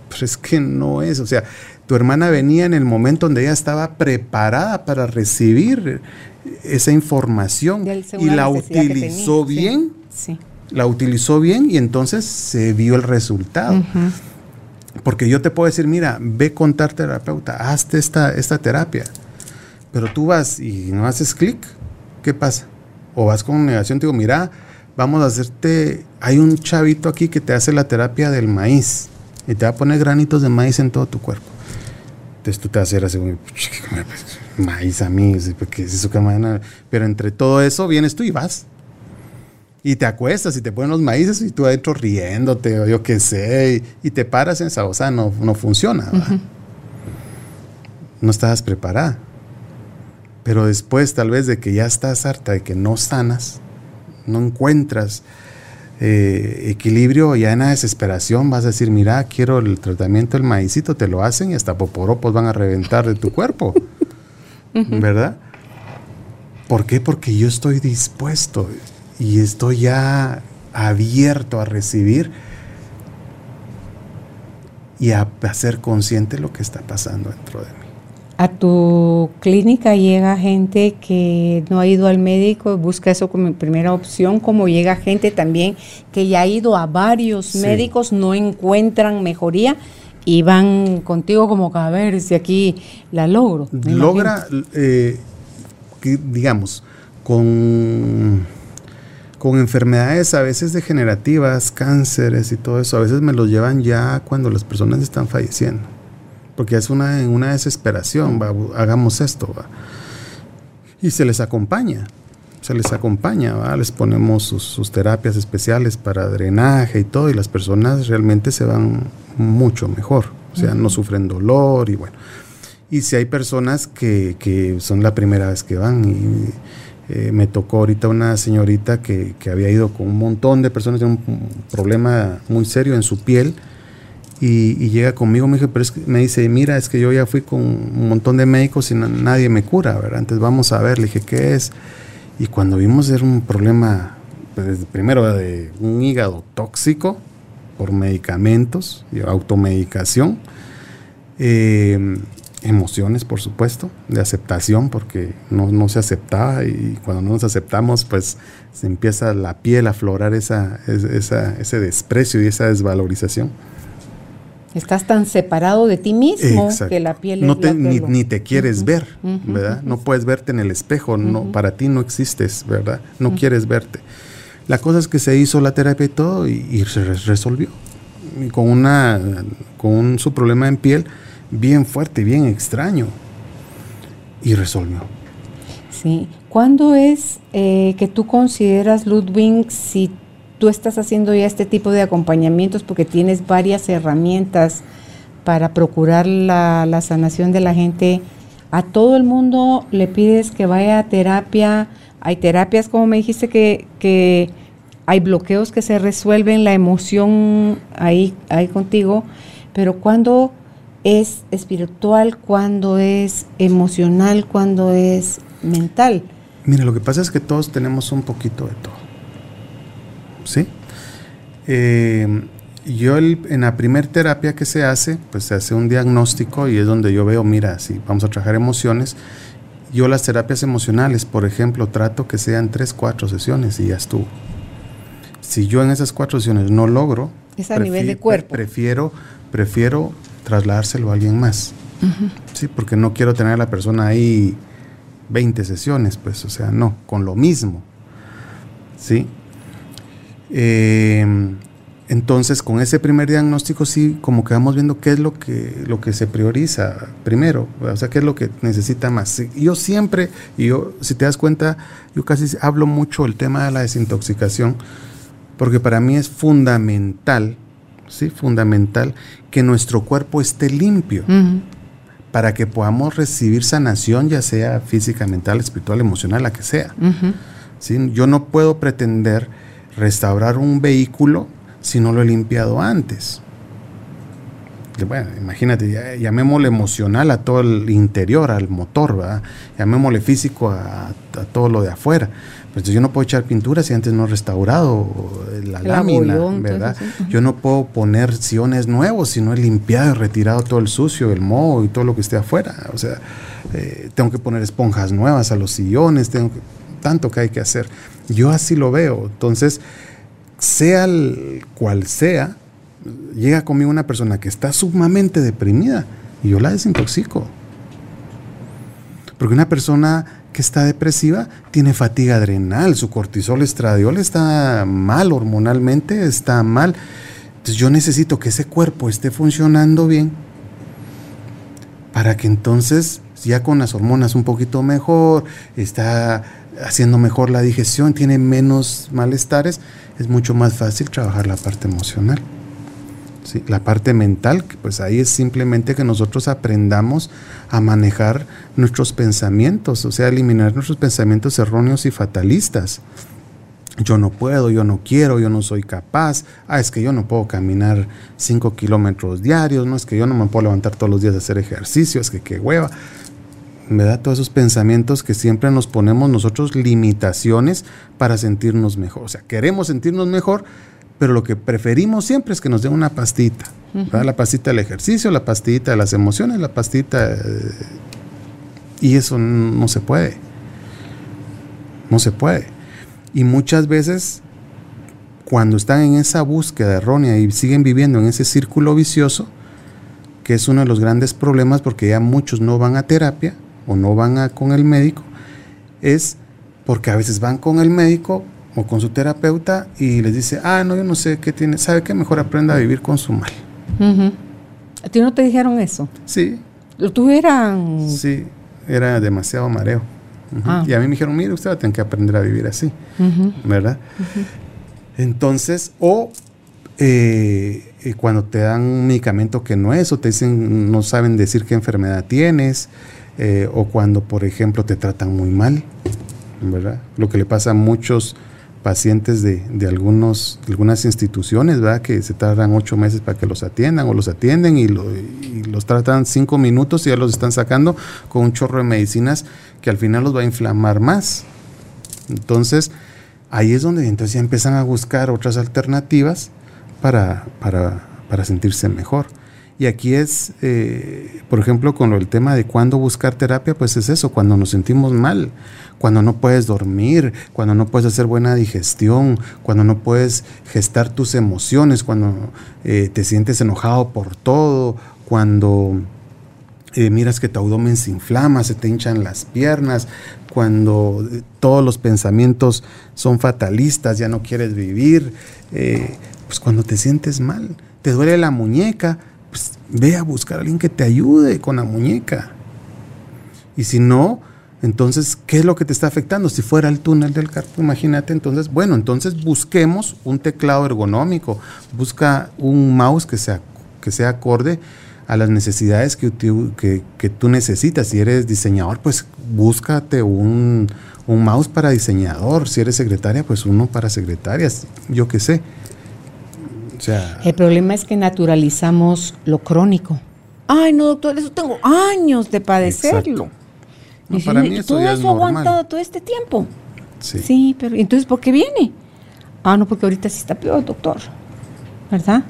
[0.10, 1.44] pues es que no es, o sea,
[1.86, 6.02] tu hermana venía en el momento donde ella estaba preparada para recibir
[6.64, 7.86] esa información
[8.20, 9.92] y la utilizó bien,
[10.72, 13.84] la utilizó bien y entonces se vio el resultado.
[15.04, 19.04] Porque yo te puedo decir, mira, ve con tal terapeuta, hazte esta, esta terapia.
[19.92, 21.58] Pero tú vas y no haces clic,
[22.24, 22.68] ¿qué pasa?
[23.16, 24.52] O vas con negación, te digo, mira,
[24.96, 29.08] vamos a hacerte, hay un chavito aquí que te hace la terapia del maíz
[29.48, 31.46] y te va a poner granitos de maíz en todo tu cuerpo.
[32.38, 33.20] Entonces tú te vas a hacer así,
[34.58, 36.20] maíz a mí, porque es eso que
[36.90, 38.66] Pero entre todo eso vienes tú y vas
[39.82, 43.20] y te acuestas y te ponen los maíces y tú adentro riéndote o yo qué
[43.20, 46.12] sé, y, te paras en esa, o sea, no, no funciona.
[48.20, 49.20] No estabas preparada.
[50.46, 53.62] Pero después tal vez de que ya estás harta de que no sanas,
[54.28, 55.24] no encuentras
[56.00, 60.96] eh, equilibrio, ya en la desesperación vas a decir, mira, quiero el tratamiento del maízito,
[60.96, 63.74] te lo hacen y hasta poporopos van a reventar de tu cuerpo.
[64.74, 65.38] ¿Verdad?
[66.68, 67.02] ¿Por qué?
[67.02, 68.70] Porque yo estoy dispuesto
[69.18, 72.32] y estoy ya abierto a recibir
[75.00, 77.85] y a, ser consciente de lo que está pasando dentro de mí.
[78.38, 83.94] A tu clínica llega gente que no ha ido al médico, busca eso como primera
[83.94, 85.78] opción, como llega gente también
[86.12, 89.78] que ya ha ido a varios médicos, no encuentran mejoría
[90.26, 92.76] y van contigo como a ver si aquí
[93.12, 93.70] la logro.
[93.72, 95.18] Logra, eh,
[96.04, 96.84] digamos,
[97.24, 98.46] con
[99.46, 104.22] con enfermedades a veces degenerativas, cánceres y todo eso, a veces me los llevan ya
[104.26, 105.95] cuando las personas están falleciendo.
[106.56, 108.40] Porque es una, una desesperación,
[108.76, 109.54] hagamos esto.
[111.02, 112.08] Y se les acompaña,
[112.62, 118.08] se les acompaña, les ponemos sus, terapias especiales para drenaje y todo, y las personas
[118.08, 119.04] realmente se van
[119.38, 122.16] mucho mejor, o sea, no sufren dolor y bueno.
[122.90, 126.54] Y si hay personas que, que son la primera vez que van y
[127.08, 131.12] eh, me tocó ahorita una señorita que, había ido con un montón de personas con
[131.12, 133.54] un problema muy serio en su piel
[134.42, 138.10] y, llega conmigo, me, pero me dice, mira, es que yo ya fui con un
[138.10, 140.20] montón de médicos y nadie me cura, ¿verdad?
[140.20, 141.72] Entonces vamos a ver, le dije, ¿qué es?
[142.38, 144.18] Y cuando vimos era un problema,
[144.54, 147.18] pues, primero de un hígado tóxico
[147.78, 150.40] por medicamentos, y automedicación.
[151.40, 152.18] Eh,
[152.62, 158.38] emociones, por supuesto, de aceptación, porque no, se aceptaba y cuando no nos aceptamos, pues
[158.74, 163.52] se empieza la piel a aflorar esa, ese desprecio y esa desvalorización.
[164.76, 169.82] Estás tan separado de ti mismo que la piel no ni, te quieres ver, ¿verdad?
[169.84, 173.00] No puedes verte en el espejo, no, para ti no existes, ¿verdad?
[173.18, 174.02] No quieres verte.
[174.68, 177.70] La cosa es que se hizo la terapia y todo y, se resolvió.
[178.44, 179.22] Y con, una,
[179.78, 181.06] con su problema en piel,
[181.52, 183.08] bien fuerte, bien extraño.
[184.44, 185.00] Y resolvió.
[185.90, 186.28] Sí.
[186.50, 190.12] ¿Cuándo es eh, que tú consideras, Ludwig, si
[190.58, 194.82] tú estás haciendo ya este tipo de acompañamientos porque tienes varias herramientas
[195.44, 198.22] para procurar la, sanación de la gente?
[198.72, 201.88] A todo el mundo le pides que vaya a terapia.
[202.20, 204.50] Hay terapias, como me dijiste, que, que
[205.06, 209.24] hay bloqueos que se resuelven, la emoción ahí, ahí contigo.
[209.74, 210.52] Pero cuando
[211.04, 216.24] es espiritual, cuando es emocional, cuando es mental.
[216.66, 219.05] Mira, lo que pasa es que todos tenemos un poquito de todo.
[220.46, 220.68] ¿Sí?
[221.68, 222.44] Eh,
[222.86, 226.86] yo en la primer terapia que se hace, pues se hace un diagnóstico y es
[226.86, 229.18] donde yo veo, mira, si vamos a trabajar emociones,
[229.92, 234.28] yo las terapias emocionales, por ejemplo, trato que sean tres, cuatro sesiones y ya estuvo.
[235.42, 238.50] Si yo en esas cuatro sesiones no logro, es a nivel de cuerpo.
[238.50, 239.12] Prefiero,
[239.52, 240.12] prefiero
[240.44, 241.74] trasladárselo a alguien más.
[242.54, 244.56] Sí, porque no quiero tener a la persona ahí
[245.30, 247.82] 20 sesiones, pues, o sea, no, con lo mismo.
[248.98, 249.28] ¿Sí?
[250.58, 251.58] Em,
[252.08, 256.00] entonces, con ese primer diagnóstico, sí, como que vamos viendo qué es lo que, lo
[256.00, 259.42] que se prioriza primero, o sea, qué es lo que necesita más.
[259.56, 261.78] Yo siempre, y yo, si te das cuenta,
[262.16, 264.78] yo casi hablo mucho el tema de la desintoxicación,
[265.58, 267.58] porque para mí es fundamental
[268.08, 268.30] ¿sí?
[268.30, 269.14] fundamental
[269.52, 271.24] que nuestro cuerpo esté limpio
[272.32, 276.94] para que podamos recibir sanación, ya sea física, mental, espiritual, emocional, la que sea.
[278.14, 279.50] Yo no puedo pretender
[279.98, 281.48] restaurar un vehículo
[281.82, 283.42] si no lo he limpiado antes.
[285.08, 289.44] Bueno, imagínate, llamémosle emocional a todo el interior, al motor, ¿verdad?
[289.78, 291.12] llamémosle físico a
[291.52, 292.30] todo lo de afuera.
[292.76, 295.08] Pues yo no puedo echar pintura si antes no he restaurado
[295.64, 296.94] la lámina, ¿verdad?
[297.30, 301.32] Yo no puedo poner siones nuevos si no he limpiado y retirado todo el sucio,
[301.32, 302.76] el moho y todo lo que esté afuera.
[302.94, 303.22] O sea,
[303.74, 306.52] eh, tengo que poner esponjas nuevas a los sillones, tengo
[307.06, 307.88] tanto que hay que hacer.
[308.30, 309.28] Yo así lo veo.
[309.28, 309.80] Entonces,
[310.58, 311.08] sea
[311.76, 312.58] cual sea,
[313.36, 316.08] llega conmigo una persona que está sumamente deprimida
[316.42, 317.48] y yo la desintoxico.
[319.38, 326.26] Porque una persona que está depresiva tiene fatiga adrenal, su cortisol estradiol está mal hormonalmente,
[326.26, 326.96] está mal.
[327.58, 330.32] Entonces yo necesito que ese cuerpo esté funcionando bien
[332.14, 335.44] para que entonces ya con las hormonas un poquito mejor,
[335.76, 336.44] está
[336.84, 339.80] haciendo mejor la digestión, tiene menos malestares,
[340.20, 342.42] es mucho más fácil trabajar la parte emocional.
[343.68, 347.30] La parte mental, pues ahí es simplemente que nosotros aprendamos
[347.70, 353.02] a manejar nuestros pensamientos, o sea, eliminar nuestros pensamientos erróneos y fatalistas.
[354.04, 356.44] Yo no puedo, yo no quiero, yo no soy capaz.
[356.68, 360.34] Ah, es que yo no puedo caminar 5 kilómetros diarios, no es que yo no
[360.34, 362.90] me puedo levantar todos los días a hacer ejercicio, es que qué hueva.
[363.88, 367.86] Me da todos esos pensamientos que siempre nos ponemos nosotros limitaciones
[368.18, 369.24] para sentirnos mejor.
[369.24, 370.64] O sea, queremos sentirnos mejor,
[371.20, 373.66] pero lo que preferimos siempre es que nos den una pastita.
[374.12, 377.34] La pastita del ejercicio, la pastita de las emociones, la pastita...
[377.34, 377.38] Eh,
[379.02, 380.38] y eso no se puede.
[382.10, 382.68] No se puede.
[383.34, 384.42] Y muchas veces,
[385.46, 389.48] cuando están en esa búsqueda errónea y siguen viviendo en ese círculo vicioso,
[390.44, 393.54] que es uno de los grandes problemas porque ya muchos no van a terapia
[393.88, 395.24] o no van a, con el médico,
[396.02, 396.38] es
[396.86, 398.44] porque a veces van con el médico
[398.76, 402.04] o con su terapeuta y les dice, ah, no, yo no sé qué tiene, ¿sabe
[402.04, 402.14] qué?
[402.14, 403.52] Mejor aprenda a vivir con su mal.
[405.04, 406.10] ¿A ti no te dijeron eso?
[406.26, 406.60] Sí.
[406.98, 408.10] ¿Lo tuvieran?
[408.10, 408.46] Sí,
[408.88, 410.02] era demasiado mareo.
[410.64, 410.84] Ah.
[410.88, 412.92] Y a mí me dijeron, mire, usted va a tener que aprender a vivir así,
[413.64, 413.98] ¿verdad?
[415.18, 416.32] Entonces, o
[416.98, 421.38] eh, eh, cuando te dan un medicamento que no es, o te dicen, no saben
[421.38, 422.90] decir qué enfermedad tienes,
[423.38, 425.84] eh, o cuando, por ejemplo, te tratan muy mal,
[426.62, 427.02] ¿verdad?
[427.18, 428.36] Lo que le pasa a muchos
[428.82, 432.02] pacientes de, algunos, algunas instituciones, ¿verdad?
[432.02, 436.26] Que se tardan ocho meses para que los atiendan o los atienden y, los tratan
[436.26, 437.96] cinco minutos y ya los están sacando
[438.30, 439.46] con un chorro de medicinas
[439.82, 441.46] que al final los va a inflamar más.
[442.30, 442.92] Entonces,
[443.50, 446.52] ahí es donde entonces ya empiezan a buscar otras alternativas
[447.02, 449.26] para, para sentirse mejor.
[449.78, 454.08] Y aquí es, eh, por ejemplo, con el tema de cuándo buscar terapia, pues es
[454.08, 455.52] eso, cuando nos sentimos mal,
[455.98, 461.36] cuando no puedes dormir, cuando no puedes hacer buena digestión, cuando no puedes gestar tus
[461.36, 462.34] emociones, cuando
[462.86, 466.00] eh, te sientes enojado por todo, cuando
[466.94, 470.08] eh, miras que tu abdomen se inflama, se te hinchan las piernas,
[470.54, 471.28] cuando
[471.60, 475.34] todos los pensamientos son fatalistas, ya no quieres vivir,
[476.48, 479.20] pues cuando te sientes mal, te duele la muñeca,
[479.56, 482.52] pues, ve a buscar a alguien que te ayude con la muñeca.
[483.78, 484.42] Y si no,
[484.82, 486.50] entonces, ¿qué es lo que te está afectando?
[486.50, 491.58] Si fuera el túnel del carpo, imagínate, entonces, bueno, entonces busquemos un teclado ergonómico,
[491.98, 493.62] busca un mouse que sea,
[494.02, 494.78] que sea acorde
[495.26, 498.08] a las necesidades que, que, tú necesitas.
[498.08, 500.90] Si eres diseñador, pues búscate un,
[501.28, 502.68] un mouse para diseñador.
[502.68, 505.62] Si eres secretaria, pues uno para secretarias, yo qué sé
[507.44, 510.20] el problema es que naturalizamos lo crónico.
[510.68, 513.50] Ay, no, doctor, eso tengo años de padecerlo.
[514.46, 516.66] para mí eso todo eso ha aguantado todo este tiempo.
[517.20, 517.40] Sí.
[517.40, 518.92] sí, pero entonces ¿por qué viene?
[519.64, 521.18] Ah, no, porque ahorita sí está peor, doctor.
[522.12, 522.44] ¿Verdad?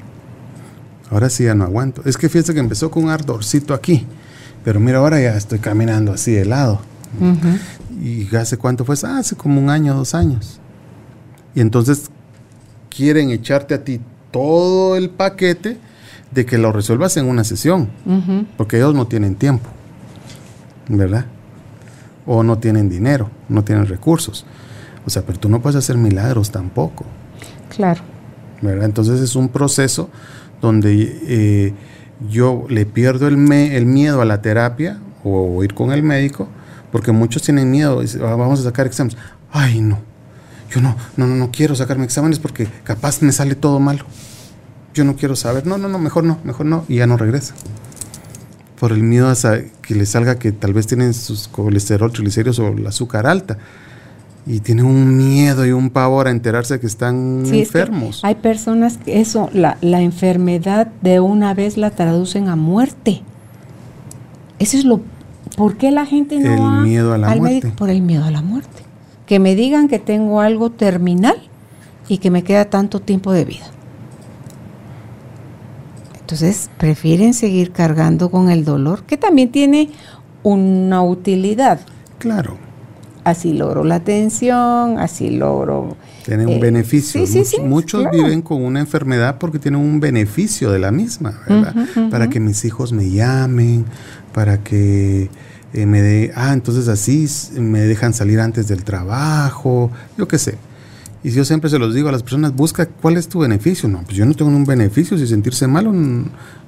[1.10, 2.02] Ahora sí ya no aguanto.
[2.04, 4.06] Es que fíjese que empezó con un ardorcito aquí,
[4.64, 6.80] pero mira, ahora ya estoy caminando así de lado.
[8.02, 8.96] ¿Y hace cuánto fue?
[9.04, 10.60] Ah, hace como un año, dos años.
[11.54, 12.10] Y entonces
[12.90, 14.00] quieren echarte a ti
[14.36, 15.78] todo el paquete
[16.30, 17.88] de que lo resuelvas en una sesión,
[18.58, 19.70] porque ellos no tienen tiempo,
[20.88, 21.24] ¿verdad?
[22.26, 24.44] O no tienen dinero, no tienen recursos.
[25.06, 27.06] O sea, pero tú no puedes hacer milagros tampoco.
[27.74, 28.02] Claro.
[28.60, 28.84] ¿Verdad?
[28.84, 30.10] Entonces es un proceso
[30.60, 31.72] donde eh,
[32.28, 36.46] yo le pierdo el, el, miedo a la terapia o, ir con el médico,
[36.92, 39.16] porque muchos tienen miedo, ah, vamos a sacar exámenes.
[39.50, 39.98] Ay, no,
[40.70, 44.04] yo no, no, no, no quiero sacarme exámenes porque capaz me sale todo malo
[44.96, 47.54] yo no quiero saber, no, no, no, mejor no, mejor no, y ya no regresa.
[48.80, 49.34] Por el miedo a
[49.82, 53.58] que le salga que tal vez tienen sus colesterol, triglicéridos o el azúcar alta.
[54.46, 58.20] Y tienen un miedo y un pavor a enterarse que están enfermos.
[58.22, 63.22] hay personas que eso, la, la enfermedad de una vez la traducen a muerte.
[64.58, 65.00] Eso es lo.
[65.56, 67.42] ¿Por qué la gente no el miedo a la muerte.
[67.42, 67.76] Médico?
[67.76, 68.82] Por el miedo a la muerte.
[69.26, 71.36] Que me digan que tengo algo terminal
[72.08, 73.66] y que me queda tanto tiempo de vida.
[76.26, 79.90] Entonces prefieren seguir cargando con el dolor, que también tiene
[80.42, 81.78] una utilidad.
[82.18, 82.58] Claro.
[83.22, 85.96] así logro la atención, así logro...
[86.24, 87.24] Tiene un eh, beneficio.
[87.24, 88.16] sí, sí, sí, muchos claro.
[88.16, 91.74] viven con una enfermedad porque tienen un beneficio de la misma, ¿verdad?
[92.10, 93.84] Para que mis hijos me llamen,
[94.32, 95.30] para que
[95.74, 97.28] eh, me dé, ah, entonces así
[97.60, 100.58] me dejan salir antes del trabajo, yo qué sé.
[101.26, 103.88] Y yo siempre se los digo a las personas, busca cuál es tu beneficio.
[103.88, 105.92] No, pues yo no tengo un beneficio, si sentirse malo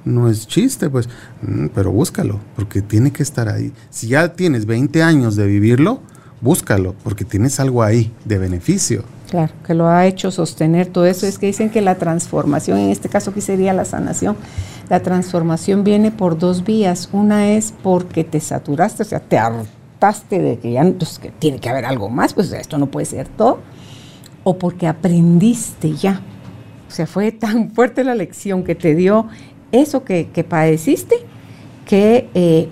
[0.03, 1.07] no es chiste, pues,
[1.41, 3.71] Mm, pero búscalo, porque tiene que estar ahí.
[3.89, 6.01] Si ya tienes 20 años de vivirlo,
[6.41, 9.05] búscalo, porque tienes algo ahí de beneficio.
[9.29, 11.25] Claro, que lo ha hecho sostener todo eso.
[11.25, 14.35] Es que dicen que la transformación, en este caso aquí sería la sanación,
[14.89, 17.07] la transformación viene por dos vías.
[17.13, 21.59] Una es porque te saturaste, o sea, te hartaste de que ya pues, que tiene
[21.59, 23.59] que haber algo más, pues esto no puede ser todo.
[24.49, 26.21] O porque aprendiste ya.
[26.87, 29.27] O sea, fue tan fuerte la lección que te dio
[29.71, 31.17] eso que, que padeciste
[31.85, 32.69] que eh,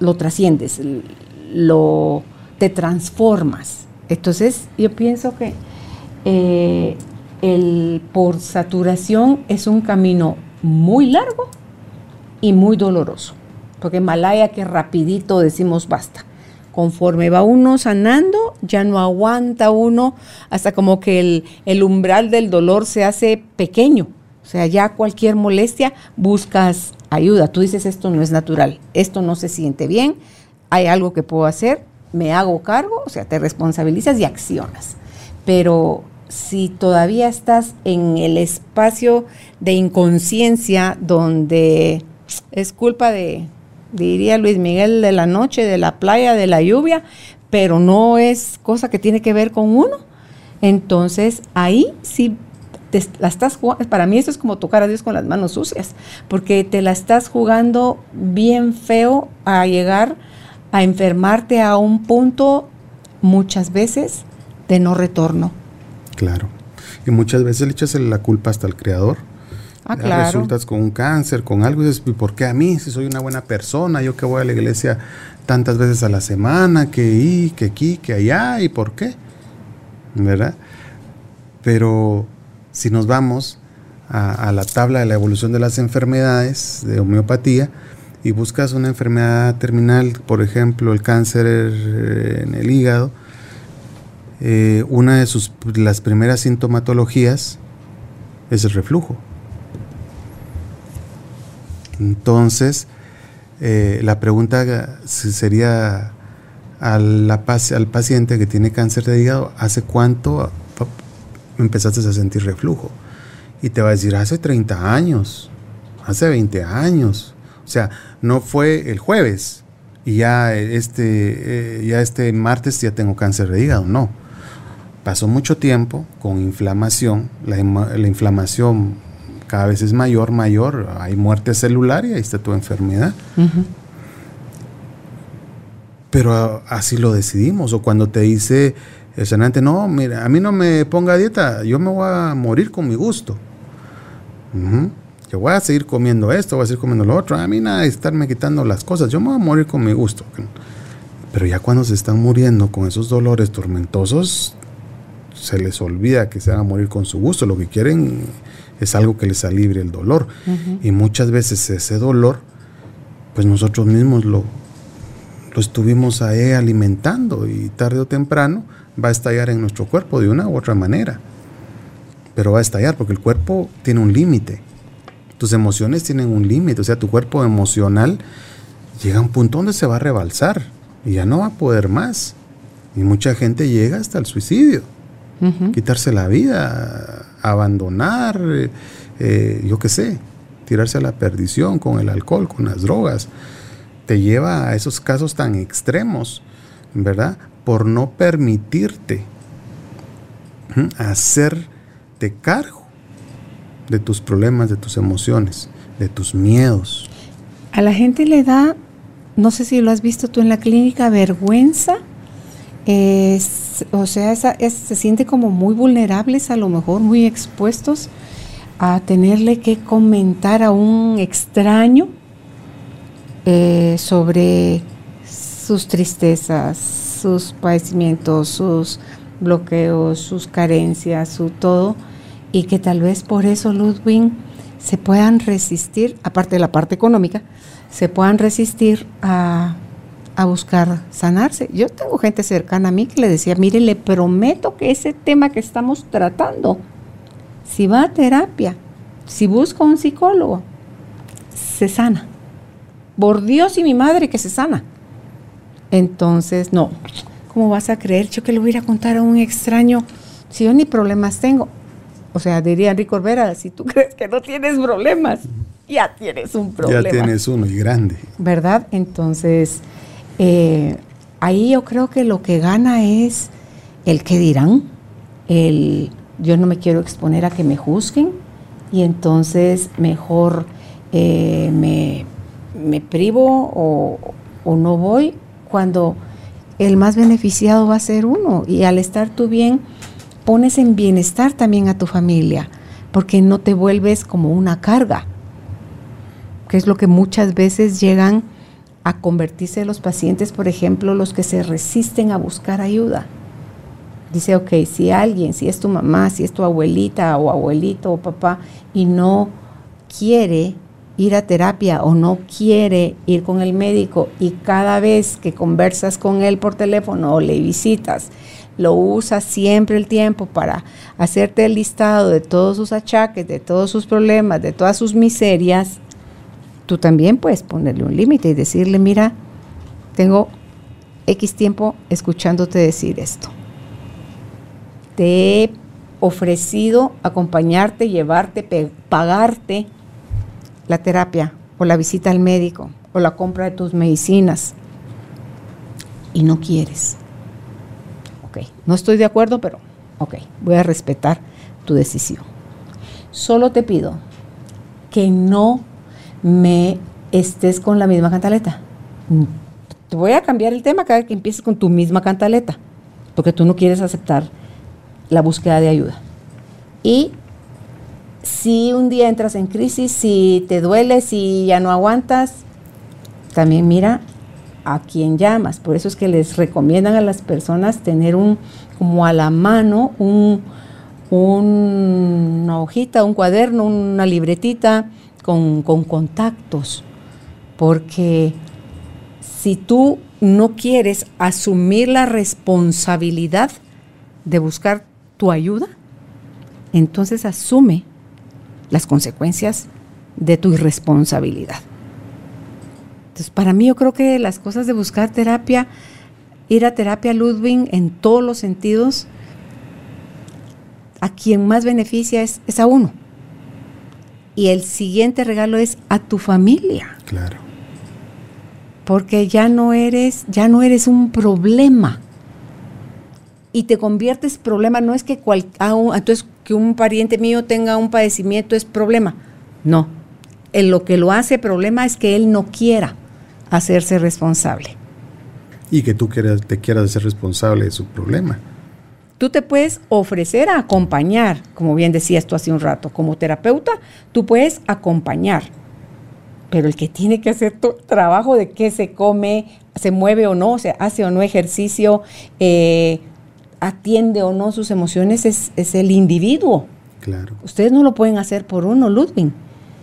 [0.00, 0.80] lo trasciendes,
[1.52, 2.24] lo,
[2.58, 3.86] te transformas.
[4.08, 5.52] Entonces, yo pienso que
[6.24, 6.96] eh,
[7.40, 11.48] el por saturación es un camino muy largo
[12.40, 13.34] y muy doloroso.
[13.80, 16.24] Porque Malaya que rapidito decimos basta.
[16.72, 20.14] Conforme va uno sanando, ya no aguanta uno,
[20.50, 24.08] hasta como que el, umbral del dolor se hace pequeño.
[24.42, 27.48] O sea, ya cualquier molestia buscas ayuda.
[27.48, 30.16] Tú dices, esto no es natural, esto no se siente bien,
[30.70, 34.96] hay algo que puedo hacer, me hago cargo, o sea, te responsabilizas y accionas.
[35.44, 39.26] Pero si todavía estás en el espacio
[39.60, 42.02] de inconsciencia donde
[42.52, 43.46] es culpa de,
[43.92, 47.04] diría Luis Miguel, de la noche, de la playa, de la lluvia,
[47.50, 49.98] pero no es cosa que tiene que ver con uno,
[50.60, 52.36] entonces ahí sí
[52.90, 55.52] te la estás jugando, para mí eso es como tocar a Dios con las manos
[55.52, 55.94] sucias,
[56.28, 60.16] porque te la estás jugando bien feo a llegar
[60.72, 62.68] a enfermarte a un punto
[63.20, 64.24] muchas veces
[64.68, 65.52] de no retorno.
[66.16, 66.48] Claro.
[67.06, 69.18] Y muchas veces le echas la culpa hasta al creador.
[69.84, 70.24] Ah, claro.
[70.24, 72.78] Resultas con un cáncer, con algo, y dices, ¿y por qué a mí?
[72.78, 74.98] Si soy una buena persona, yo que voy a la iglesia
[75.46, 79.14] tantas veces a la semana, que y, que aquí, que allá, ¿y por qué?
[80.14, 80.54] ¿Verdad?
[81.62, 82.26] Pero
[82.70, 83.58] si nos vamos
[84.08, 87.70] a, a la tabla de la evolución de las enfermedades de homeopatía
[88.24, 93.10] y buscas una enfermedad terminal, por ejemplo, el cáncer en el hígado,
[94.40, 97.58] eh, una de sus las primeras sintomatologías
[98.50, 99.16] es el reflujo.
[101.98, 102.86] Entonces,
[103.60, 106.12] eh, la pregunta se- sería
[106.80, 107.40] al
[107.92, 110.50] paciente que tiene cáncer de hígado, ¿hace cuánto
[111.58, 112.90] empezaste a sentir reflujo?
[113.62, 115.48] Y te va a decir, hace 30 años,
[116.04, 117.34] hace 20 años.
[117.64, 117.90] O sea,
[118.20, 119.62] no fue el jueves
[120.04, 124.10] y ya este, eh, ya este martes ya tengo cáncer de hígado, no.
[125.04, 127.58] Pasó mucho tiempo con inflamación, la
[128.08, 128.94] inflamación
[129.52, 133.12] cada vez es mayor, mayor, hay muerte celular y ahí está tu enfermedad.
[136.08, 137.74] Pero así lo decidimos.
[137.74, 138.74] O cuando te dice
[139.14, 142.70] el sanante, no, mira, a mí no me ponga dieta, yo me voy a morir
[142.70, 143.36] con mi gusto.
[145.30, 147.36] Yo voy a seguir comiendo esto, voy a seguir comiendo lo otro.
[147.36, 149.92] A mí nada de estarme quitando las cosas, yo me voy a morir con mi
[149.92, 150.24] gusto.
[151.30, 154.56] Pero ya cuando se están muriendo con esos dolores tormentosos,
[155.34, 157.44] se les olvida que se van a morir con su gusto.
[157.44, 158.22] Lo que quieren
[158.84, 160.26] es algo que les alivie el dolor.
[160.82, 162.40] Y muchas veces ese dolor,
[163.34, 164.44] pues nosotros mismos lo,
[165.54, 168.64] lo estuvimos ahí alimentando y tarde o temprano
[169.02, 171.20] va a estallar en nuestro cuerpo de una u otra manera.
[172.34, 174.60] Pero va a estallar porque el cuerpo tiene un límite.
[175.38, 176.80] Tus emociones tienen un límite.
[176.80, 178.18] O sea, tu cuerpo emocional
[179.02, 180.62] llega a un punto donde se va a rebalsar
[181.04, 182.34] y ya no va a poder más.
[182.96, 184.82] Y mucha gente llega hasta el suicidio
[185.72, 188.70] quitarse la vida, abandonar, eh,
[189.18, 190.18] eh, yo qué sé,
[190.64, 193.28] tirarse a la perdición con el alcohol, con las drogas,
[194.06, 196.42] te lleva a esos casos tan extremos,
[196.94, 197.36] ¿verdad?
[197.64, 199.24] Por no permitirte
[200.96, 202.82] hacerte cargo
[203.88, 205.68] de tus problemas, de tus emociones,
[205.98, 207.10] de tus miedos.
[207.72, 208.76] A la gente le da,
[209.36, 211.98] no sé si lo has visto tú en la clínica, vergüenza.
[212.84, 218.08] O sea, se siente como muy vulnerables, a lo mejor muy expuestos
[218.78, 222.08] a tenerle que comentar a un extraño
[223.46, 224.82] eh, sobre
[225.24, 228.98] sus tristezas, sus padecimientos, sus
[229.40, 231.94] bloqueos, sus carencias, su todo,
[232.50, 234.32] y que tal vez por eso Ludwig
[234.78, 237.42] se puedan resistir, aparte de la parte económica,
[237.90, 239.76] se puedan resistir a
[240.36, 241.68] a buscar sanarse.
[241.72, 245.50] Yo tengo gente cercana a mí que le decía, mire, le prometo que ese tema
[245.50, 246.78] que estamos tratando,
[247.64, 248.76] si va a terapia,
[249.26, 250.62] si busca un psicólogo,
[251.54, 252.26] se sana.
[253.18, 254.84] Por Dios y mi madre que se sana.
[255.90, 256.90] Entonces, no,
[257.52, 260.04] ¿cómo vas a creer yo que le voy a contar a un extraño
[260.48, 261.68] si yo ni problemas tengo?
[262.32, 265.40] O sea, diría Enrique Orbera, si tú crees que no tienes problemas,
[265.86, 267.02] ya tienes un problema.
[267.02, 268.16] Ya tienes uno y grande.
[268.38, 268.86] ¿Verdad?
[268.90, 269.82] Entonces,
[270.44, 270.96] eh,
[271.38, 273.50] ahí yo creo que lo que gana es
[274.04, 274.82] el que dirán,
[275.46, 278.30] el yo no me quiero exponer a que me juzguen
[278.90, 280.66] y entonces mejor
[281.12, 284.18] eh, me, privo o,
[284.64, 285.34] o no voy
[285.70, 286.16] cuando
[286.80, 288.64] el más beneficiado va a ser uno.
[288.66, 289.78] Y al estar tú bien
[290.44, 292.68] pones en bienestar también a tu familia
[293.12, 295.26] porque no te vuelves como una carga
[296.68, 298.42] que es lo que muchas veces llegan
[299.04, 303.26] a convertirse los pacientes, por ejemplo, los que se resisten a buscar ayuda.
[304.32, 308.16] Dice, ok, si alguien, si es tu mamá, si es tu abuelita o abuelito o
[308.16, 308.60] papá
[308.94, 309.50] y no
[310.18, 310.74] quiere
[311.16, 316.16] ir a terapia o no quiere ir con el médico y cada vez que conversas
[316.16, 318.30] con él por teléfono o le visitas,
[318.78, 320.84] lo usa siempre el tiempo para
[321.18, 325.98] hacerte el listado de todos sus achaques, de todos sus problemas, de todas sus miserias,
[326.86, 329.32] tú también puedes ponerle un límite y decirle, mira,
[330.16, 330.48] tengo
[331.26, 333.48] X tiempo escuchándote decir esto.
[335.16, 335.72] Te he
[336.20, 339.86] ofrecido acompañarte, llevarte, pagarte
[340.88, 344.74] la terapia o la visita al médico o la compra de tus medicinas
[346.32, 347.16] y no quieres.
[348.44, 349.78] Ok, no estoy de acuerdo, pero
[350.18, 351.40] ok, voy a respetar
[351.84, 352.44] tu decisión.
[353.30, 354.14] Solo te pido
[355.10, 355.80] que no
[356.42, 356.98] me
[357.30, 358.80] estés con la misma cantaleta.
[360.08, 362.78] Te voy a cambiar el tema cada vez que empieces con tu misma cantaleta,
[363.34, 364.44] porque tú no quieres aceptar
[365.30, 366.18] la búsqueda de ayuda.
[367.02, 367.32] Y
[368.42, 372.56] si un día entras en crisis, si te duele, si ya no aguantas,
[373.54, 374.20] también mira
[374.84, 375.80] a quién llamas.
[375.80, 378.58] Por eso es que les recomiendan a las personas tener un,
[378.98, 380.62] como a la mano, un,
[381.30, 385.06] una hojita, un cuaderno, una libretita
[385.42, 387.04] con, contactos,
[387.76, 388.54] porque
[389.40, 393.70] si tú no quieres asumir la responsabilidad
[394.44, 395.04] de buscar
[395.36, 395.88] tu ayuda,
[396.92, 398.04] entonces asume
[398.90, 399.86] las consecuencias
[400.36, 401.80] de tu irresponsabilidad.
[403.28, 405.88] Entonces, para mí yo creo que las cosas de buscar terapia,
[406.68, 409.26] ir a terapia Ludwig en todos los sentidos,
[411.20, 413.12] a quien más beneficia es, es a uno.
[414.54, 417.16] Y el siguiente regalo es a tu familia.
[417.26, 417.56] Claro.
[419.04, 422.20] Porque ya no eres, ya no eres un problema.
[423.72, 425.66] Y te conviertes problema, no es que cual,
[426.14, 429.34] entonces que un pariente mío tenga un padecimiento es problema.
[429.82, 430.08] No.
[430.72, 433.16] En lo que lo hace problema es que él no quiera
[433.70, 434.96] hacerse responsable.
[435.90, 438.58] Y que tú quieras, te quieras hacer responsable de su problema.
[439.42, 443.90] Tú te puedes ofrecer a acompañar, como bien decías tú hace un rato, como terapeuta,
[444.30, 445.64] tú puedes acompañar.
[446.70, 449.66] Pero el que tiene que hacer tu trabajo de qué se come,
[449.96, 452.22] se mueve o no, se hace o no ejercicio,
[452.60, 453.18] eh,
[453.80, 456.86] atiende o no sus emociones, es, el individuo.
[457.18, 457.56] Claro.
[457.64, 459.50] Ustedes no lo pueden hacer por uno, Ludwig.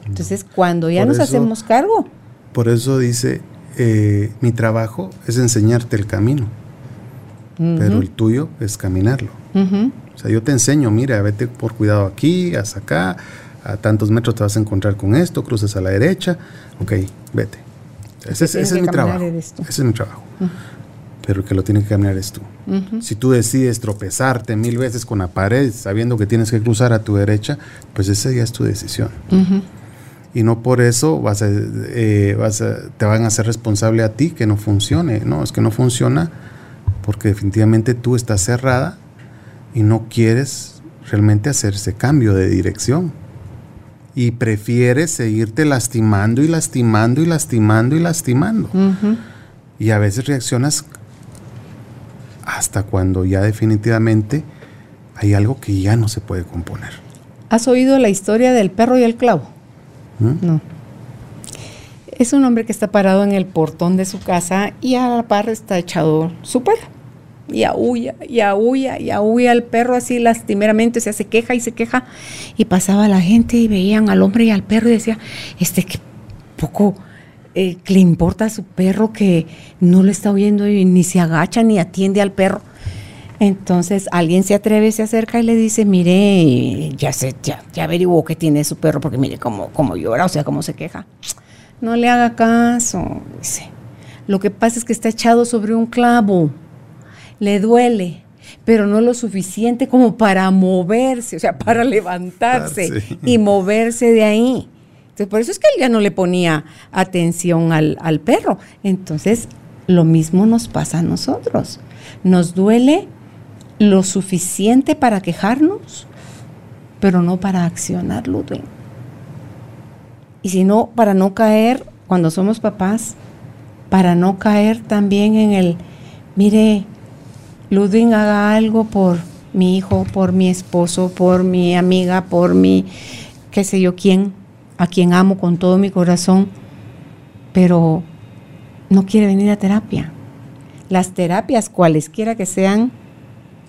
[0.06, 2.10] Entonces, cuando ya nos hacemos cargo.
[2.52, 3.40] Por eso dice,
[3.78, 6.59] eh, mi trabajo es enseñarte el camino
[7.60, 9.30] pero el tuyo es caminarlo.
[9.53, 13.18] O sea, yo te enseño, mira, vete por cuidado aquí, hasta acá,
[13.64, 16.38] a tantos metros te vas a encontrar con esto, cruces a la derecha,
[16.82, 16.93] ok,
[17.34, 17.57] vete.
[18.28, 19.24] Ese, es, mi trabajo.
[19.24, 20.24] Ese es mi trabajo.
[21.26, 22.41] Pero el que lo tiene que caminar es tú.
[23.01, 26.99] Si tú decides tropezarte mil veces con la pared sabiendo que tienes que cruzar a
[26.99, 27.57] tu derecha,
[27.93, 29.10] pues esa ya es tu decisión.
[30.34, 34.14] Y no por eso vas a, eh, vas a, te van a hacer responsable a
[34.14, 35.22] ti que no funcione.
[35.26, 36.32] No, es que no funciona
[37.04, 38.97] porque definitivamente tú estás cerrada
[39.74, 43.12] y no quieres realmente hacer ese cambio de dirección.
[44.16, 48.70] Y prefieres seguirte lastimando y lastimando y lastimando y lastimando.
[49.78, 50.86] Y a veces reaccionas
[52.43, 54.43] hasta cuando ya definitivamente
[55.16, 56.91] hay algo que ya no se puede componer.
[57.50, 59.50] ¿Has oído la historia del perro y el clavo?
[60.20, 60.45] ¿Mm?
[60.45, 60.62] No.
[62.20, 65.24] Es un hombre que está parado en el portón de su casa y a la
[65.24, 66.99] par está echado su perro
[67.51, 71.59] y aúlla, y aúlla, y aúlla al perro así lastimeramente, o sea, se queja y
[71.59, 72.05] se queja.
[72.57, 75.17] Y pasaba la gente y veían al hombre y al perro y decía,
[75.59, 75.99] este que
[76.57, 76.95] poco
[77.55, 79.47] eh, le importa a su perro que
[79.80, 82.61] no lo está oyendo y ni se agacha ni atiende al perro.
[83.39, 88.26] Entonces alguien se atreve, se acerca y le dice, mire, ya sé, ya, ya averiguó
[88.26, 91.05] que tiene su perro, porque mire cómo, cómo llora, o sea, cómo se queja.
[91.82, 93.70] No le haga caso, dice.
[94.28, 96.52] Lo que pasa es que está echado sobre un clavo,
[97.40, 98.24] le duele,
[98.66, 104.70] pero no lo suficiente como para moverse, o sea, para levantarse y moverse de ahí.
[105.10, 108.60] Entonces, por eso es que él ya no le ponía atención al, al perro.
[108.84, 109.48] Entonces,
[109.88, 111.80] lo mismo nos pasa a nosotros.
[112.24, 113.08] Nos duele
[113.80, 116.06] lo suficiente para quejarnos,
[117.00, 118.62] pero no para accionar, Ludwig.
[120.42, 123.16] Y si no, para no caer, cuando somos papás,
[123.90, 125.78] para no caer también en el,
[126.36, 126.86] mire,
[127.70, 129.18] Ludwig haga algo por
[129.54, 132.86] mi hijo, por mi esposo, por mi amiga, por mi,
[133.52, 134.34] qué sé yo, quién,
[134.78, 136.48] a quien amo con todo mi corazón,
[137.52, 138.04] pero
[138.90, 140.12] no quiere venir a terapia.
[140.90, 142.92] Las terapias, cualesquiera que sean,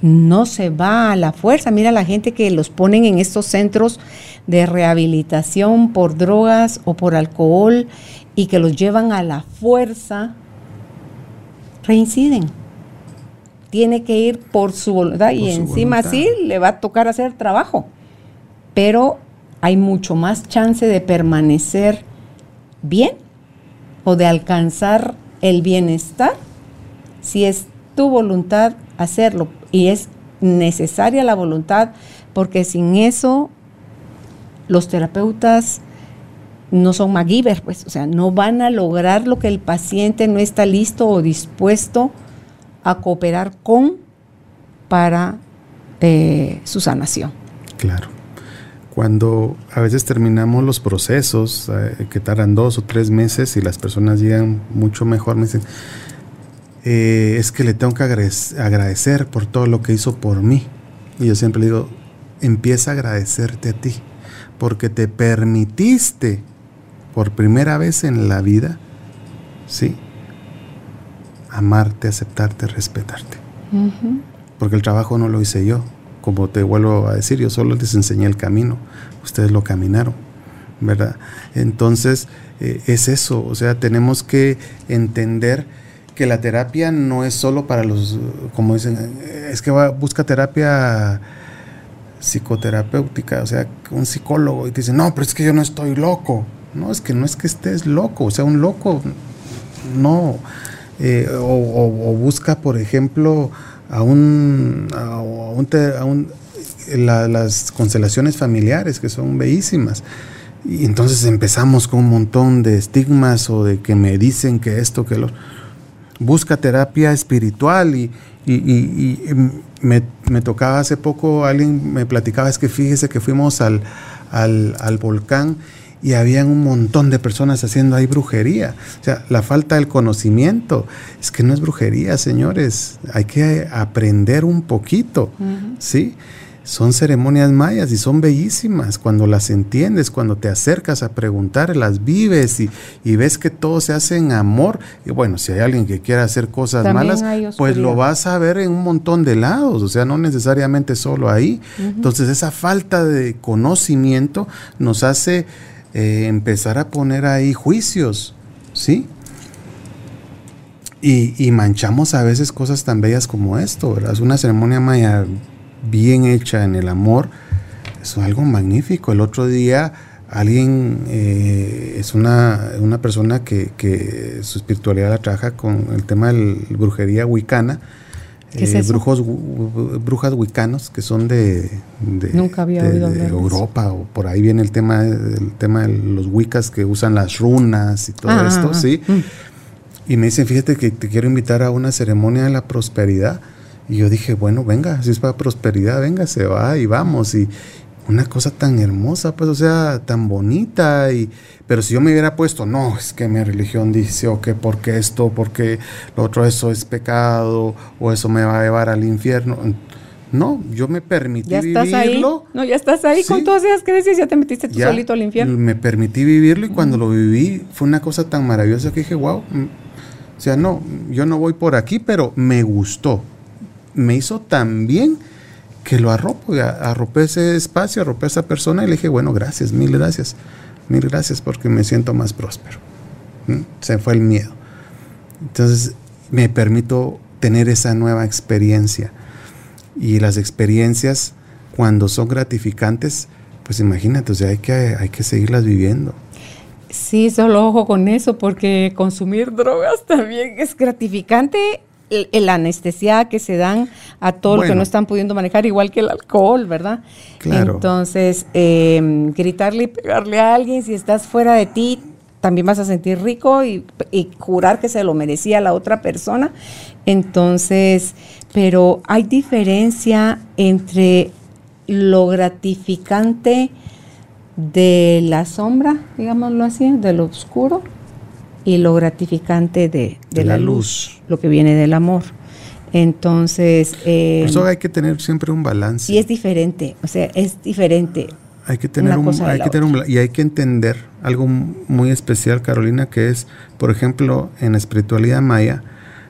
[0.03, 1.71] no se va a la fuerza.
[1.71, 4.01] Mira la gente que los ponen en estos centros
[4.47, 7.87] de rehabilitación por drogas o por alcohol
[8.35, 10.35] y que los llevan a la fuerza,
[11.85, 12.45] reinciden.
[13.71, 17.87] Tiene que ir por su voluntad y encima sí le va a tocar hacer trabajo.
[18.75, 19.19] Pero
[19.61, 22.05] hay mucho más chance de permanecer
[22.83, 23.13] bien
[24.05, 26.33] o de alcanzar el bienestar
[27.21, 30.09] si es tu voluntad hacerlo y es
[30.41, 31.91] necesaria la voluntad
[32.33, 33.51] porque sin eso
[34.69, 35.81] los terapeutas
[36.71, 40.39] no son MacGyver, pues, o sea, no van a lograr lo que el paciente no
[40.39, 42.13] está listo o dispuesto
[42.85, 43.97] a cooperar con
[44.89, 45.37] para
[46.01, 47.33] eh, su sanación.
[47.77, 48.09] Claro.
[48.95, 53.79] Cuando a veces terminamos los procesos, eh, que tardan dos o tres meses y las
[53.79, 55.63] personas llegan mucho mejor, me dicen,
[56.85, 60.67] eh, es que le tengo que agradecer por todo lo que hizo por mí.
[61.19, 61.89] Y yo siempre le digo,
[62.41, 63.95] empieza a agradecerte a ti,
[64.59, 66.43] porque te permitiste
[67.15, 68.79] por primera vez en la vida,
[69.67, 69.97] ¿sí?
[71.51, 73.39] Amarte, aceptarte, respetarte.
[74.59, 75.85] Porque el trabajo no lo hice yo,
[76.21, 78.79] como te vuelvo a decir, yo solo les enseñé el camino,
[79.23, 80.15] ustedes lo caminaron,
[80.81, 81.17] ¿verdad?
[81.55, 82.29] Entonces,
[82.61, 84.59] eh, es eso, o sea, tenemos que
[84.89, 85.67] entender
[86.15, 88.19] que la terapia no es solo para los,
[88.55, 89.19] como dicen,
[89.51, 91.21] es que va, busca terapia
[92.21, 95.95] psicoterapéutica, o sea, un psicólogo y te dice, no, pero es que yo no estoy
[95.95, 96.45] loco.
[96.73, 99.03] No, es que no es que estés loco, o sea, un loco,
[99.97, 100.39] no.
[101.01, 103.51] Eh, o, busca, por ejemplo,
[103.89, 105.21] a un, a
[106.05, 106.29] un,
[106.97, 110.05] las constelaciones familiares que son bellísimas.
[110.65, 115.07] Y entonces empezamos con un montón de estigmas o de que me dicen que esto,
[115.07, 115.29] que lo
[116.21, 118.11] busca terapia espiritual y,
[119.83, 123.83] me, tocaba hace poco, alguien me platicaba, es que fíjese que fuimos al,
[124.31, 125.57] al, volcán
[126.03, 128.75] y habían un montón de personas haciendo ahí brujería.
[129.01, 130.87] O sea, la falta del conocimiento,
[131.21, 135.31] es que no es brujería, señores, hay que aprender un poquito,
[135.79, 136.15] ¿sí?
[136.63, 142.05] Son ceremonias mayas y son bellísimas cuando las entiendes, cuando te acercas a preguntar, las
[142.05, 144.79] vives y, ves que todo se hace en amor.
[145.07, 147.25] Y bueno, si hay alguien que quiera hacer cosas malas,
[147.57, 151.31] pues lo vas a ver en un montón de lados, o sea, no necesariamente solo
[151.31, 151.61] ahí.
[151.79, 154.47] Entonces esa falta de conocimiento
[154.79, 155.47] nos hace
[155.95, 158.35] eh, empezar a poner ahí juicios,
[158.75, 159.07] ¿sí?
[161.03, 164.13] Y, y, manchamos a veces cosas tan bellas como esto, ¿verdad?
[164.13, 165.25] Es una ceremonia maya
[165.83, 167.29] bien hecha en el amor,
[168.03, 169.13] es algo magnífico.
[169.13, 169.93] El otro día
[170.31, 176.33] alguien, eh, es una, una persona que, que, su espiritualidad la trabaja con el tema
[176.33, 177.81] de la brujería wicana.
[178.53, 179.23] Eh, brujos,
[180.05, 181.71] brujas wicanos que son de,
[182.33, 186.27] Nunca había oído de Europa o por ahí viene el tema, el tema de los
[186.27, 189.03] wicas que usan las runas y todo ah, esto, ¿sí?
[189.07, 190.13] Mm.
[190.13, 193.41] Y me dicen, fíjate que te quiero invitar a una ceremonia de la prosperidad
[193.91, 197.35] y yo dije, bueno, venga, si es para prosperidad, venga, se va y vamos.
[197.35, 197.49] Y
[198.07, 201.13] una cosa tan hermosa, pues, o sea, tan bonita.
[201.13, 201.29] Y,
[201.67, 204.97] pero si yo me hubiera puesto, no, es que mi religión dice, o que porque
[204.97, 205.81] esto, porque
[206.17, 209.59] lo otro, eso es pecado, o eso me va a llevar al infierno.
[210.31, 212.45] No, yo me permití ¿Ya estás vivirlo.
[212.47, 212.51] Ahí?
[212.55, 215.59] No, ya estás ahí con todas esas creencias, ya te metiste tú solito al infierno.
[215.59, 219.43] Me permití vivirlo y cuando lo viví fue una cosa tan maravillosa que dije, wow.
[219.51, 219.65] Mm,
[220.39, 220.81] o sea, no,
[221.11, 223.21] yo no voy por aquí, pero me gustó
[223.95, 225.19] me hizo tan bien
[225.85, 229.73] que lo arropo, arropé ese espacio, arropé a esa persona y le dije, bueno, gracias,
[229.73, 230.37] mil gracias,
[230.89, 232.79] mil gracias porque me siento más próspero.
[233.81, 234.53] se fue el miedo.
[235.41, 235.95] Entonces
[236.31, 239.13] me permito tener esa nueva experiencia.
[239.99, 241.35] Y las experiencias,
[241.77, 243.29] cuando son gratificantes,
[243.65, 246.15] pues imagínate, o sea, hay que, hay que seguirlas viviendo.
[246.91, 251.59] Sí, solo ojo con eso, porque consumir drogas también es gratificante.
[252.11, 253.89] El, anestesia que se dan
[254.19, 257.01] a todos los que no están pudiendo manejar, igual que el alcohol, ¿verdad?
[257.39, 257.75] Claro.
[257.75, 262.01] Entonces, em, gritarle y pegarle a alguien, si estás fuera de ti,
[262.41, 263.85] también vas a sentir rico y,
[264.39, 266.53] jurar que se lo merecía la otra persona.
[267.07, 268.15] Entonces,
[268.53, 271.31] pero hay diferencia entre
[271.87, 273.71] lo gratificante
[274.57, 277.83] de la sombra, digámoslo así, de lo oscuro,
[278.65, 282.23] y lo gratificante de, la, luz, lo que viene del amor.
[282.93, 283.95] Entonces...
[284.05, 286.13] Eh, eso hay que tener siempre un balance.
[286.13, 288.29] Y es diferente, o sea, es diferente.
[288.67, 292.63] Hay que tener, un, hay que tener un, y hay que entender algo muy especial,
[292.63, 293.47] Carolina, que es,
[293.79, 295.83] por ejemplo, en la espiritualidad maya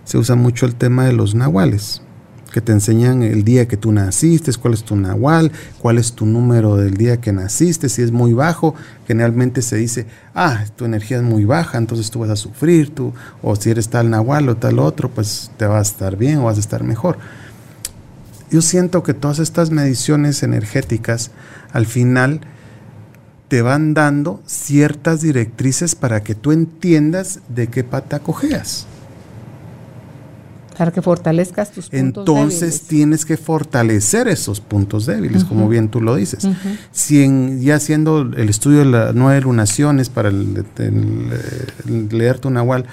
[0.05, 2.03] se usa mucho el tema de los nahuales
[2.51, 6.27] que te enseñan el día que tú naciste, cuál es tu nahual, cuál es tu
[6.27, 8.75] número del día que naciste, si es muy bajo,
[9.11, 10.07] generalmente se dice,
[10.37, 13.89] ah, tu energía es muy baja, entonces tú vas a sufrir, tú, o si eres
[13.89, 16.85] tal nahual o tal otro, pues te vas a estar bien o vas a estar
[16.85, 17.19] mejor.
[18.53, 21.33] Yo siento que todas estas mediciones energéticas
[21.73, 22.43] al final
[23.49, 28.87] te van dando ciertas directrices para que tú entiendas de qué pata cojeas.
[30.81, 36.01] Para que fortalezcas tus puntos Entonces tienes que fortalecer esos puntos débiles, como bien tú
[36.01, 36.49] lo dices.
[36.91, 42.87] si ya haciendo el estudio de las nueve lunaciones para leer tu Nahual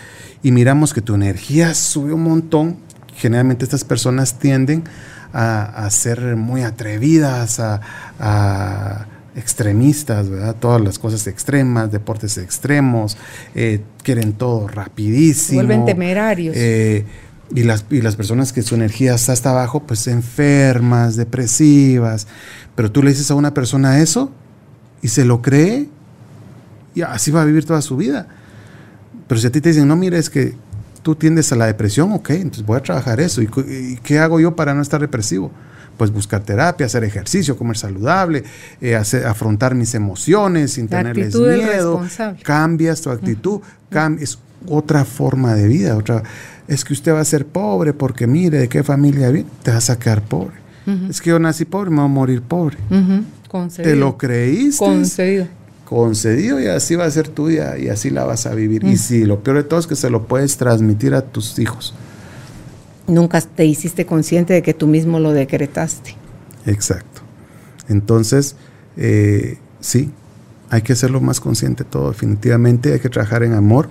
[0.44, 2.76] y miramos que tu energía sube un montón,
[3.16, 4.84] generalmente estas personas tienden
[5.32, 10.58] a, ser muy atrevidas, a, extremistas, ¿verdad?
[10.60, 13.16] Todas las cosas extremas, deportes extremos,
[13.56, 15.60] eh, quieren todo rapidísimo.
[15.60, 16.54] Vuelven temerarios.
[16.58, 17.06] Eh,
[17.54, 22.28] y las, y las personas que su energía está hasta abajo, pues enfermas, depresivas.
[22.76, 24.32] Pero tú le dices a una persona eso
[25.02, 25.88] y se lo cree
[26.94, 28.28] y así va a vivir toda su vida.
[29.28, 30.56] Pero si a ti te dicen, no, mire, es que
[31.04, 33.42] tú tiendes a la depresión, ok, entonces voy a trabajar eso.
[33.42, 35.52] ¿Y, qué hago yo para no estar depresivo?
[35.96, 38.44] Pues buscar terapia, hacer ejercicio, comer saludable,
[38.82, 42.04] eh, afrontar mis emociones sin tenerles miedo.
[42.44, 43.62] Cambias tu actitud,
[44.20, 46.24] es otra forma de vida, otra
[46.68, 49.90] es que usted va a ser pobre porque mire de qué familia viene, te vas
[49.90, 50.68] a quedar pobre.
[51.10, 52.78] Es que yo nací pobre, me voy a morir pobre.
[53.76, 54.86] Te lo creíste.
[54.86, 55.48] Concedido.
[55.84, 58.86] Concedido y así va a ser tu vida y así la vas a vivir.
[58.86, 61.94] Y sí, lo peor de todo es que se lo puedes transmitir a tus hijos.
[63.08, 66.16] Nunca te hiciste consciente de que tú mismo lo decretaste.
[66.66, 67.22] Exacto.
[67.90, 68.56] Entonces,
[68.98, 70.12] eh, sí,
[70.70, 72.10] hay que hacerlo más consciente todo.
[72.10, 73.90] Definitivamente hay que trabajar en amor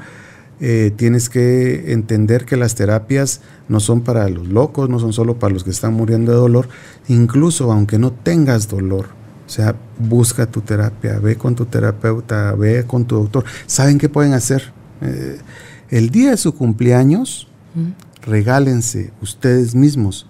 [0.60, 5.38] eh, tienes que entender que las terapias no son para los locos, no son solo
[5.38, 6.68] para los que están muriendo de dolor,
[7.08, 9.08] incluso aunque no tengas dolor.
[9.46, 13.44] O sea, busca tu terapia, ve con tu terapeuta, ve con tu doctor.
[13.66, 14.72] ¿Saben qué pueden hacer?
[15.02, 15.38] Eh,
[15.90, 17.48] el día de su cumpleaños,
[18.22, 20.26] regálense ustedes mismos.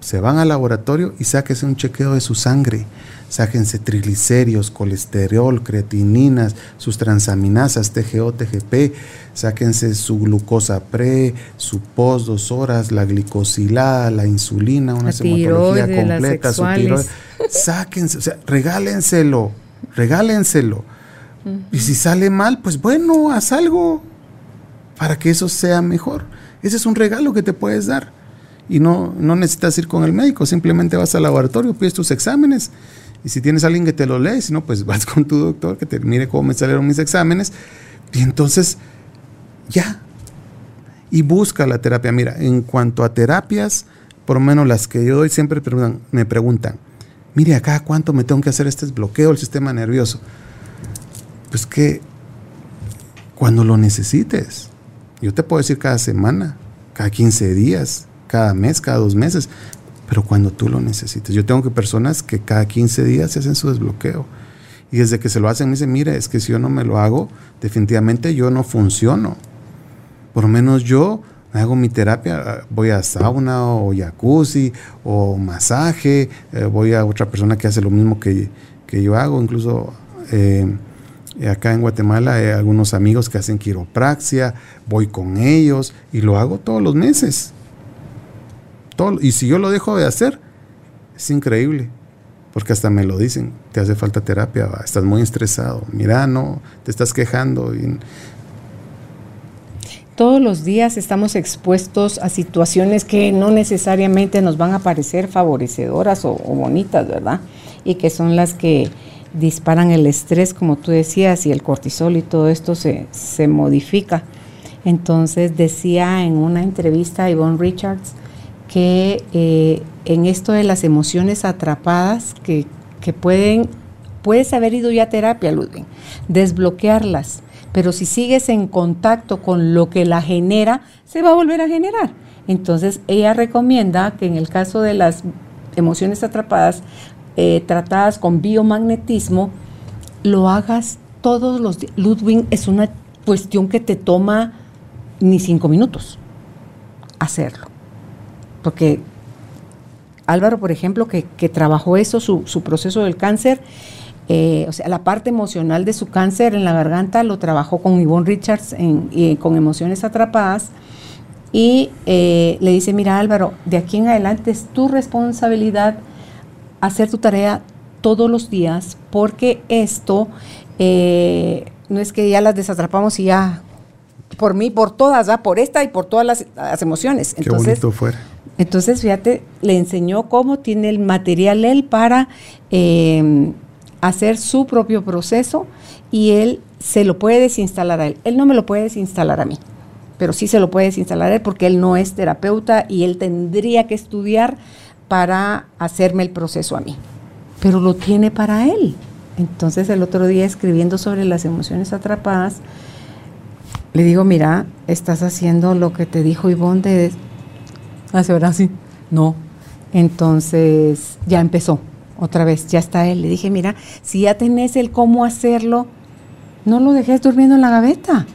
[0.00, 2.86] Se van al laboratorio y sáquense un chequeo de su sangre
[3.28, 8.94] sáquense triglicéridos, colesterol, creatininas, sus transaminasas, TGO, TGP,
[9.34, 16.52] sáquense su glucosa pre, su post dos horas, la glicosilada, la insulina, una hematología completa,
[16.52, 17.08] su tiroides.
[17.50, 19.52] Sáquense, o sea, regálenselo,
[19.94, 20.84] regálenselo.
[21.72, 24.02] Y si sale mal, pues bueno, haz algo
[24.98, 26.24] para que eso sea mejor.
[26.62, 28.12] Ese es un regalo que te puedes dar.
[28.68, 32.70] Y no, no necesitas ir con el médico, simplemente vas al laboratorio, pides tus exámenes
[33.24, 35.78] y si tienes alguien que te lo lee, si no, pues vas con tu doctor
[35.78, 37.52] que te mire cómo me salieron mis exámenes.
[38.12, 38.78] Y entonces,
[39.68, 40.00] ya.
[41.10, 42.12] Y busca la terapia.
[42.12, 43.86] Mira, en cuanto a terapias,
[44.24, 45.60] por lo menos las que yo doy, siempre
[46.10, 46.76] me preguntan,
[47.34, 50.20] mire acá, ¿cuánto me tengo que hacer este bloqueo del sistema nervioso?
[51.50, 52.00] Pues que
[53.34, 54.68] cuando lo necesites.
[55.20, 56.56] Yo te puedo decir cada semana,
[56.92, 59.48] cada 15 días, cada mes, cada dos meses
[60.08, 61.34] pero cuando tú lo necesites.
[61.34, 64.24] Yo tengo que personas que cada 15 días se hacen su desbloqueo.
[64.90, 66.82] Y desde que se lo hacen me dicen, mire, es que si yo no me
[66.82, 67.28] lo hago,
[67.60, 69.36] definitivamente yo no funciono.
[70.32, 71.20] Por lo menos yo
[71.52, 74.72] hago mi terapia, voy a sauna o jacuzzi
[75.04, 78.50] o masaje, eh, voy a otra persona que hace lo mismo que,
[78.90, 79.92] yo hago, incluso
[80.32, 80.74] eh,
[81.50, 84.54] acá en Guatemala hay algunos amigos que hacen quiropraxia,
[84.86, 87.52] voy con ellos y lo hago todos los meses
[89.20, 90.40] y si yo lo dejo de hacer,
[91.16, 91.90] es increíble.
[92.52, 96.90] Porque hasta me lo dicen, te hace falta terapia, estás muy estresado, mira, no, te
[96.90, 97.72] estás quejando.
[100.16, 106.24] todos los días estamos expuestos a situaciones que no necesariamente nos van a parecer favorecedoras
[106.24, 107.40] o, bonitas, ¿verdad?
[107.84, 108.90] Y que son las que
[109.34, 113.06] disparan el estrés, como tú decías, y el cortisol y todo esto se,
[113.46, 114.24] modifica.
[114.84, 118.14] Entonces decía en una entrevista a Yvonne Richards
[118.68, 122.66] que eh, en esto de las emociones atrapadas que,
[123.00, 123.68] que pueden,
[124.22, 125.84] puedes haber ido ya a terapia, Ludwig,
[126.28, 127.42] desbloquearlas
[127.72, 131.68] pero si sigues en contacto con lo que la genera, se va a volver a
[131.68, 132.10] generar.
[132.46, 135.22] Entonces ella recomienda que en el caso de las
[135.76, 136.82] emociones atrapadas,
[137.36, 139.50] eh, tratadas con biomagnetismo,
[140.22, 141.92] lo hagas todos los días.
[141.96, 142.88] Ludwig es una
[143.24, 144.54] cuestión que te toma
[145.20, 146.18] ni cinco minutos
[147.18, 147.66] hacerlo.
[148.68, 149.00] Porque
[150.26, 153.60] Álvaro, por ejemplo, que, trabajó eso, su, su proceso del cáncer,
[154.28, 157.98] eh, o sea, la parte emocional de su cáncer en la garganta lo trabajó con
[157.98, 158.76] Yvonne Richards
[159.38, 160.68] con emociones atrapadas
[161.50, 165.96] y eh, le dice, mira Álvaro, de aquí en adelante es tu responsabilidad
[166.82, 167.62] hacer tu tarea
[168.02, 170.28] todos los días porque esto
[170.78, 173.62] eh, no es que ya las desatrapamos y ya
[174.36, 177.34] por mí, por todas, por esta y por todas las, emociones.
[177.36, 178.18] Entonces, Qué bonito fuera.
[178.58, 182.28] Entonces, fíjate, le enseñó cómo tiene el material él para
[184.00, 185.66] hacer su propio proceso
[186.10, 188.18] y él se lo puede desinstalar a él.
[188.24, 189.58] Él no me lo puede desinstalar a mí,
[190.18, 193.18] pero sí se lo puede desinstalar a él porque él no es terapeuta y él
[193.18, 194.56] tendría que estudiar
[195.06, 196.96] para hacerme el proceso a mí.
[197.60, 198.94] Pero lo tiene para él.
[199.38, 202.56] Entonces el otro día escribiendo sobre las emociones atrapadas,
[203.94, 207.12] le digo, mira, estás haciendo lo que te dijo Ivonne de...
[208.12, 208.70] Hace ahora sí.
[209.10, 209.34] No.
[209.92, 211.80] Entonces ya empezó
[212.18, 213.22] otra vez, ya está él.
[213.22, 215.86] Le dije, mira, si ya tenés el cómo hacerlo,
[216.64, 218.26] no lo dejes durmiendo en la gaveta.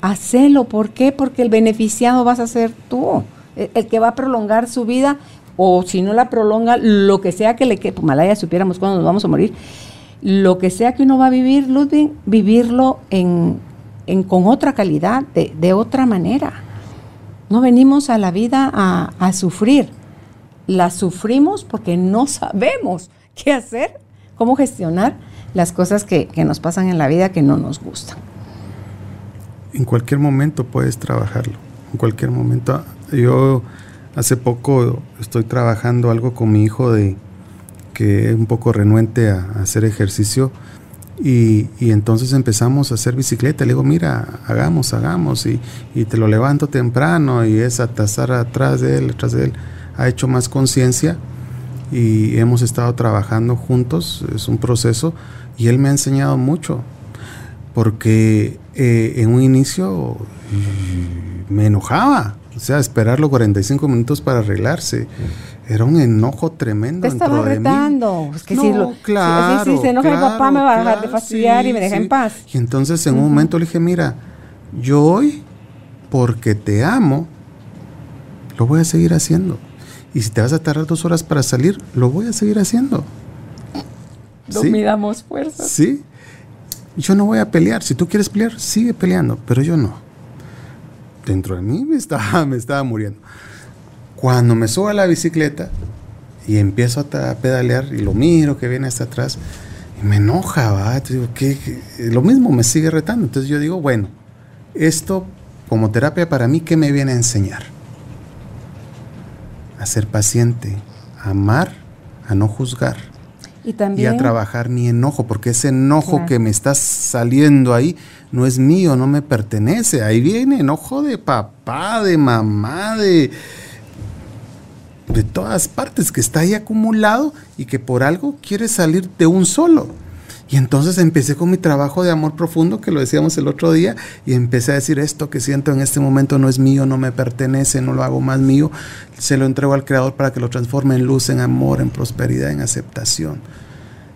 [0.00, 0.64] Hacelo.
[0.64, 1.12] ¿Por qué?
[1.12, 3.22] Porque el beneficiado vas a ser tú.
[3.56, 5.16] El, que va a prolongar su vida,
[5.56, 8.98] o si no la prolonga, lo que sea que le quede, pues Malaya supiéramos cuándo
[8.98, 9.52] nos vamos a morir,
[10.22, 13.58] lo que sea que uno va a vivir, Ludwig, vivirlo en,
[14.28, 16.62] con otra calidad, de, otra manera.
[17.50, 19.88] No venimos a la vida a, a sufrir,
[20.66, 23.98] la sufrimos porque no sabemos qué hacer,
[24.36, 25.16] cómo gestionar
[25.54, 28.18] las cosas que, nos pasan en la vida que no nos gustan.
[29.72, 31.54] En cualquier momento puedes trabajarlo,
[31.92, 32.84] en cualquier momento.
[33.12, 33.62] Yo
[34.14, 37.16] hace poco estoy trabajando algo con mi hijo de
[37.94, 40.52] que es un poco renuente a, hacer ejercicio
[41.22, 43.64] y, entonces empezamos a hacer bicicleta.
[43.64, 45.60] Le digo, mira, hagamos, hagamos y,
[45.94, 49.52] y te lo levanto temprano y es atasar atrás de él, atrás de él.
[49.96, 51.16] Ha hecho más conciencia
[51.90, 55.14] y hemos estado trabajando juntos, es un proceso
[55.56, 56.82] y él me ha enseñado mucho,
[57.74, 64.40] porque eh, en un inicio mm, me enojaba, o sea, esperar los 45 minutos para
[64.40, 65.06] arreglarse.
[65.68, 67.06] Era un enojo tremendo.
[67.06, 68.30] Te estaba retando.
[68.34, 71.08] Es que si, lo, claro, si, se enoja el papá, me va a dejar de
[71.08, 72.36] fastidiar y me deja en paz.
[72.50, 74.14] Y entonces en un momento le dije, mira,
[74.80, 75.42] yo hoy,
[76.08, 77.28] porque te amo,
[78.56, 79.58] lo voy a seguir haciendo.
[80.14, 83.04] Y si te vas a tardar dos horas para salir, lo voy a seguir haciendo.
[84.52, 85.68] No midamos fuerzas.
[85.68, 86.02] Sí.
[86.96, 87.82] Yo no voy a pelear.
[87.82, 89.96] Si tú quieres pelear, sigue peleando, pero yo no.
[91.26, 93.20] Dentro de mí me estaba, me estaba muriendo.
[94.20, 95.70] Cuando me subo a la bicicleta
[96.46, 99.38] y empiezo a pedalear y lo miro que viene hasta atrás,
[100.00, 101.00] y me enoja, ¿va?
[101.00, 101.28] digo,
[101.98, 103.26] Lo mismo me sigue retando.
[103.26, 104.08] Entonces yo digo, bueno,
[104.74, 105.26] esto
[105.68, 107.78] como terapia para mí, ¿qué me viene a enseñar?
[109.78, 110.76] a ser paciente,
[111.22, 111.72] a amar,
[112.26, 112.96] a no juzgar.
[113.64, 117.96] Y, también, a trabajar mi enojo, porque ese enojo que me está saliendo ahí
[118.32, 120.02] no es mío, no me pertenece.
[120.02, 123.30] Ahí viene enojo de papá, de mamá, de,
[125.08, 129.46] de todas partes, que está ahí acumulado y que por algo quiere salir de un
[129.46, 129.88] solo.
[130.50, 133.96] Y entonces empecé con mi trabajo de amor profundo, que lo decíamos el otro día,
[134.24, 137.12] y empecé a decir, esto que siento en este momento no es mío, no me
[137.12, 138.70] pertenece, no lo hago más mío,
[139.18, 142.50] se lo entrego al Creador para que lo transforme en luz, en amor, en prosperidad,
[142.50, 143.40] en aceptación.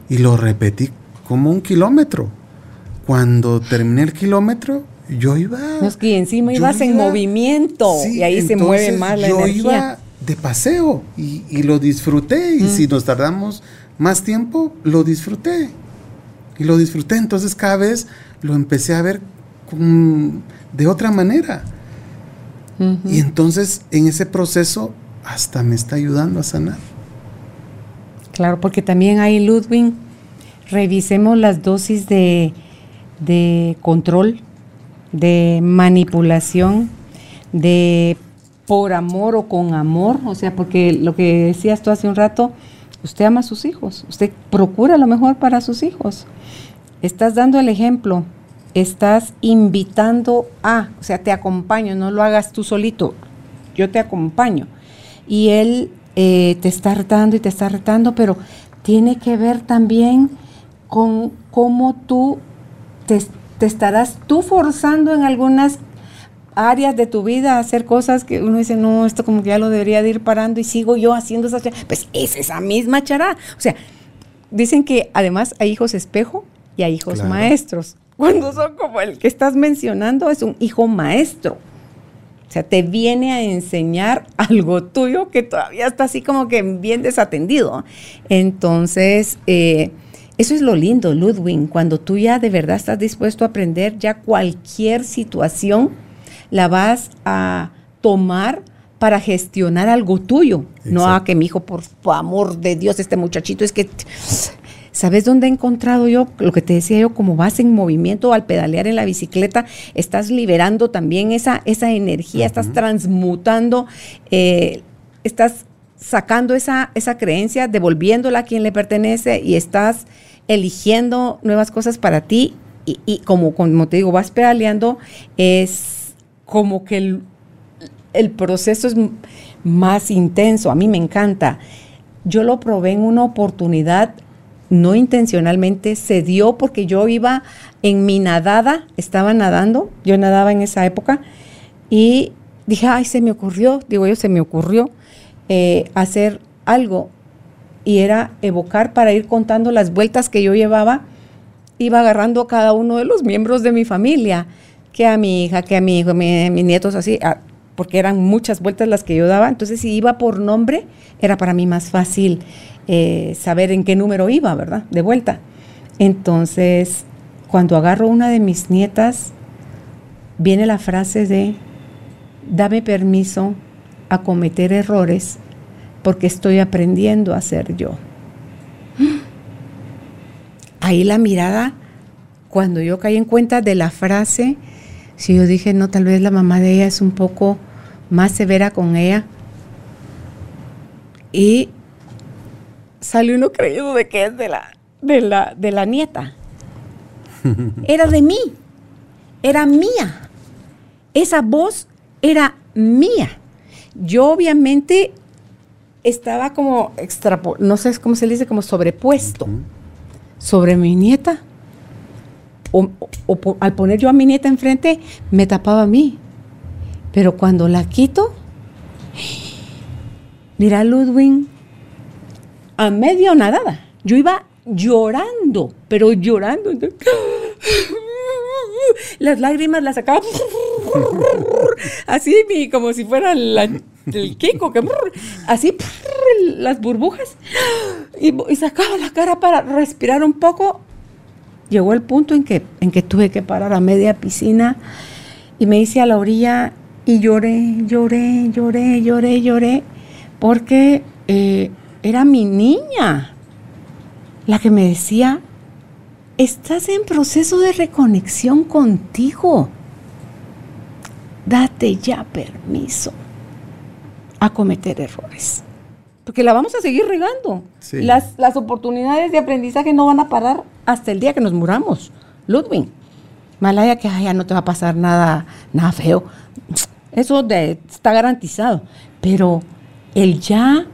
[0.09, 0.90] Y lo repetí
[1.28, 2.30] como un kilómetro.
[3.07, 5.59] Cuando terminé el kilómetro, yo iba...
[5.82, 10.37] Es que encima ibas en movimiento y ahí se mueve más la yo iba de
[10.37, 12.57] paseo y, lo disfruté.
[12.57, 12.68] Y mm.
[12.68, 13.62] si nos tardamos
[13.99, 15.70] más tiempo, lo disfruté
[16.59, 17.16] y lo disfruté.
[17.16, 18.07] Entonces cada vez
[18.41, 19.20] lo empecé a ver
[20.73, 21.64] de otra manera.
[23.05, 24.93] Y entonces en ese proceso
[25.25, 26.79] hasta me está ayudando a sanar.
[28.33, 29.93] Claro, porque también hay Ludwig,
[30.68, 32.53] revisemos las dosis de,
[33.20, 34.41] de control,
[35.12, 36.91] de manipulación
[37.53, 38.16] de
[38.67, 42.53] por amor o con amor, o sea, porque lo que decías tú hace un rato,
[43.03, 46.27] usted ama a sus hijos, usted procura lo mejor para sus hijos.
[47.03, 48.25] Estás dando el ejemplo,
[48.75, 53.15] estás invitando a, o sea, te acompaño, no lo hagas tú solito,
[53.75, 54.69] yo te acompaño.
[55.27, 58.37] Y él eh, te está retando y te está retando, pero
[58.83, 60.31] tiene que ver también
[60.89, 62.39] con cómo tú
[63.07, 63.21] te,
[63.59, 65.79] te estarás tú forzando en algunas
[66.55, 69.59] áreas de tu vida a hacer cosas que uno dice, no, esto como que ya
[69.59, 73.36] lo debería de ir parando y sigo yo haciendo esas Pues es esa misma chará.
[73.57, 73.74] O sea,
[74.50, 76.44] dicen que además hay hijos espejo
[76.76, 77.96] y hay hijos maestros.
[78.16, 81.59] Cuando son como el que estás mencionando, es un hijo maestro.
[82.48, 87.00] O sea, te viene a enseñar algo tuyo que todavía está así como que bien
[87.00, 87.84] desatendido.
[88.28, 89.90] Entonces, eh,
[90.36, 94.18] eso es lo lindo, Ludwig, cuando tú ya de verdad estás dispuesto a aprender, ya
[94.18, 95.92] cualquier situación
[96.53, 97.70] la vas a
[98.03, 98.62] tomar
[98.98, 100.66] para gestionar algo tuyo.
[100.84, 103.88] No a que mi hijo, por, amor de Dios, este muchachito, es que
[104.92, 106.28] ¿Sabes dónde he encontrado yo?
[106.38, 110.30] Lo que te decía yo, como vas en movimiento al pedalear en la bicicleta, estás
[110.30, 113.86] liberando también esa, esa energía, estás transmutando,
[114.30, 114.82] eh,
[115.24, 115.64] estás
[115.96, 120.07] sacando esa, esa creencia, devolviéndola a quien le pertenece y estás
[120.46, 122.55] eligiendo nuevas cosas para ti.
[122.84, 124.98] Y, y como, como te digo, vas pedaleando,
[125.38, 126.01] es
[126.53, 126.98] como que
[128.12, 128.94] el, proceso es
[129.64, 130.70] más intenso.
[130.70, 131.59] A mí me encanta.
[132.26, 134.12] Yo lo probé en una oportunidad
[134.68, 137.42] no intencionalmente, se dio porque yo iba
[137.82, 141.22] en mi nadada, estaba nadando, yo nadaba en esa época,
[141.88, 142.32] y
[142.66, 144.90] dije, ay, se me ocurrió, digo yo, se me ocurrió
[145.48, 147.09] eh, hacer algo,
[147.84, 151.03] y era evocar para ir contando las vueltas que yo llevaba,
[151.78, 154.46] iba agarrando a cada uno de los miembros de mi familia,
[154.93, 157.18] que a mi hija, que a mi hijo, mis nietos, así,
[157.74, 160.86] porque eran muchas vueltas las que yo daba, entonces si iba por nombre,
[161.20, 162.40] era para mí más fácil
[162.86, 164.84] eh, saber en qué número iba, ¿verdad?
[164.90, 165.40] De vuelta.
[165.99, 167.05] Entonces,
[167.49, 169.32] cuando agarro una de mis nietas,
[170.38, 171.55] viene la frase de,
[172.51, 173.55] dame permiso
[174.09, 175.38] a cometer errores
[176.03, 177.97] porque estoy aprendiendo a ser yo.
[180.80, 181.74] Ahí la mirada,
[182.49, 184.57] cuando yo caí en cuenta de la frase,
[185.17, 187.59] si yo dije, no, tal vez la mamá de ella es un poco
[188.11, 189.25] más severa con ella.
[191.33, 191.71] Y
[193.01, 196.35] sale uno creyendo de que es de la, de la, de la nieta.
[197.85, 198.39] Era de mí,
[199.43, 200.29] era mía.
[201.15, 201.89] Esa voz
[202.23, 203.39] era mía.
[203.95, 205.13] Yo obviamente
[206.05, 209.49] estaba como extra, no sé cómo se dice, como sobrepuesto
[210.39, 211.41] sobre mi nieta.
[212.73, 212.91] O,
[213.61, 214.99] al poner yo a mi nieta enfrente,
[215.31, 216.18] me tapaba a mí.
[217.12, 218.33] Pero cuando la quito,
[220.59, 221.47] mira Ludwig,
[222.77, 223.87] a medio nadada.
[224.05, 226.73] Yo iba llorando, pero llorando.
[229.18, 230.20] Las lágrimas las sacaba
[232.07, 232.35] así
[232.70, 233.83] como si fuera el
[234.39, 234.83] Kiko, que
[235.47, 235.77] así
[236.57, 237.37] las burbujas
[238.20, 240.81] y, sacaba la cara para respirar un poco.
[241.73, 244.77] Llegó el punto en que, en que tuve que parar a media piscina
[245.59, 246.75] y me hice a la orilla
[247.07, 249.83] y lloré, lloré, lloré, lloré, lloré,
[250.39, 251.70] porque eh,
[252.03, 253.35] era mi niña
[254.47, 255.41] la que me decía,
[256.37, 259.70] estás en proceso de reconexión contigo.
[261.47, 263.14] Date ya permiso
[264.41, 265.64] a cometer errores.
[266.25, 267.64] Porque la vamos a seguir regando.
[267.93, 272.12] Las, las, oportunidades de aprendizaje no van a parar hasta el día que nos muramos.
[272.47, 272.89] Ludwig,
[273.61, 276.25] Malaya que ya no te va a pasar nada, nada feo.
[277.12, 278.83] Eso está garantizado.
[279.20, 279.62] Pero
[280.14, 280.87] el ya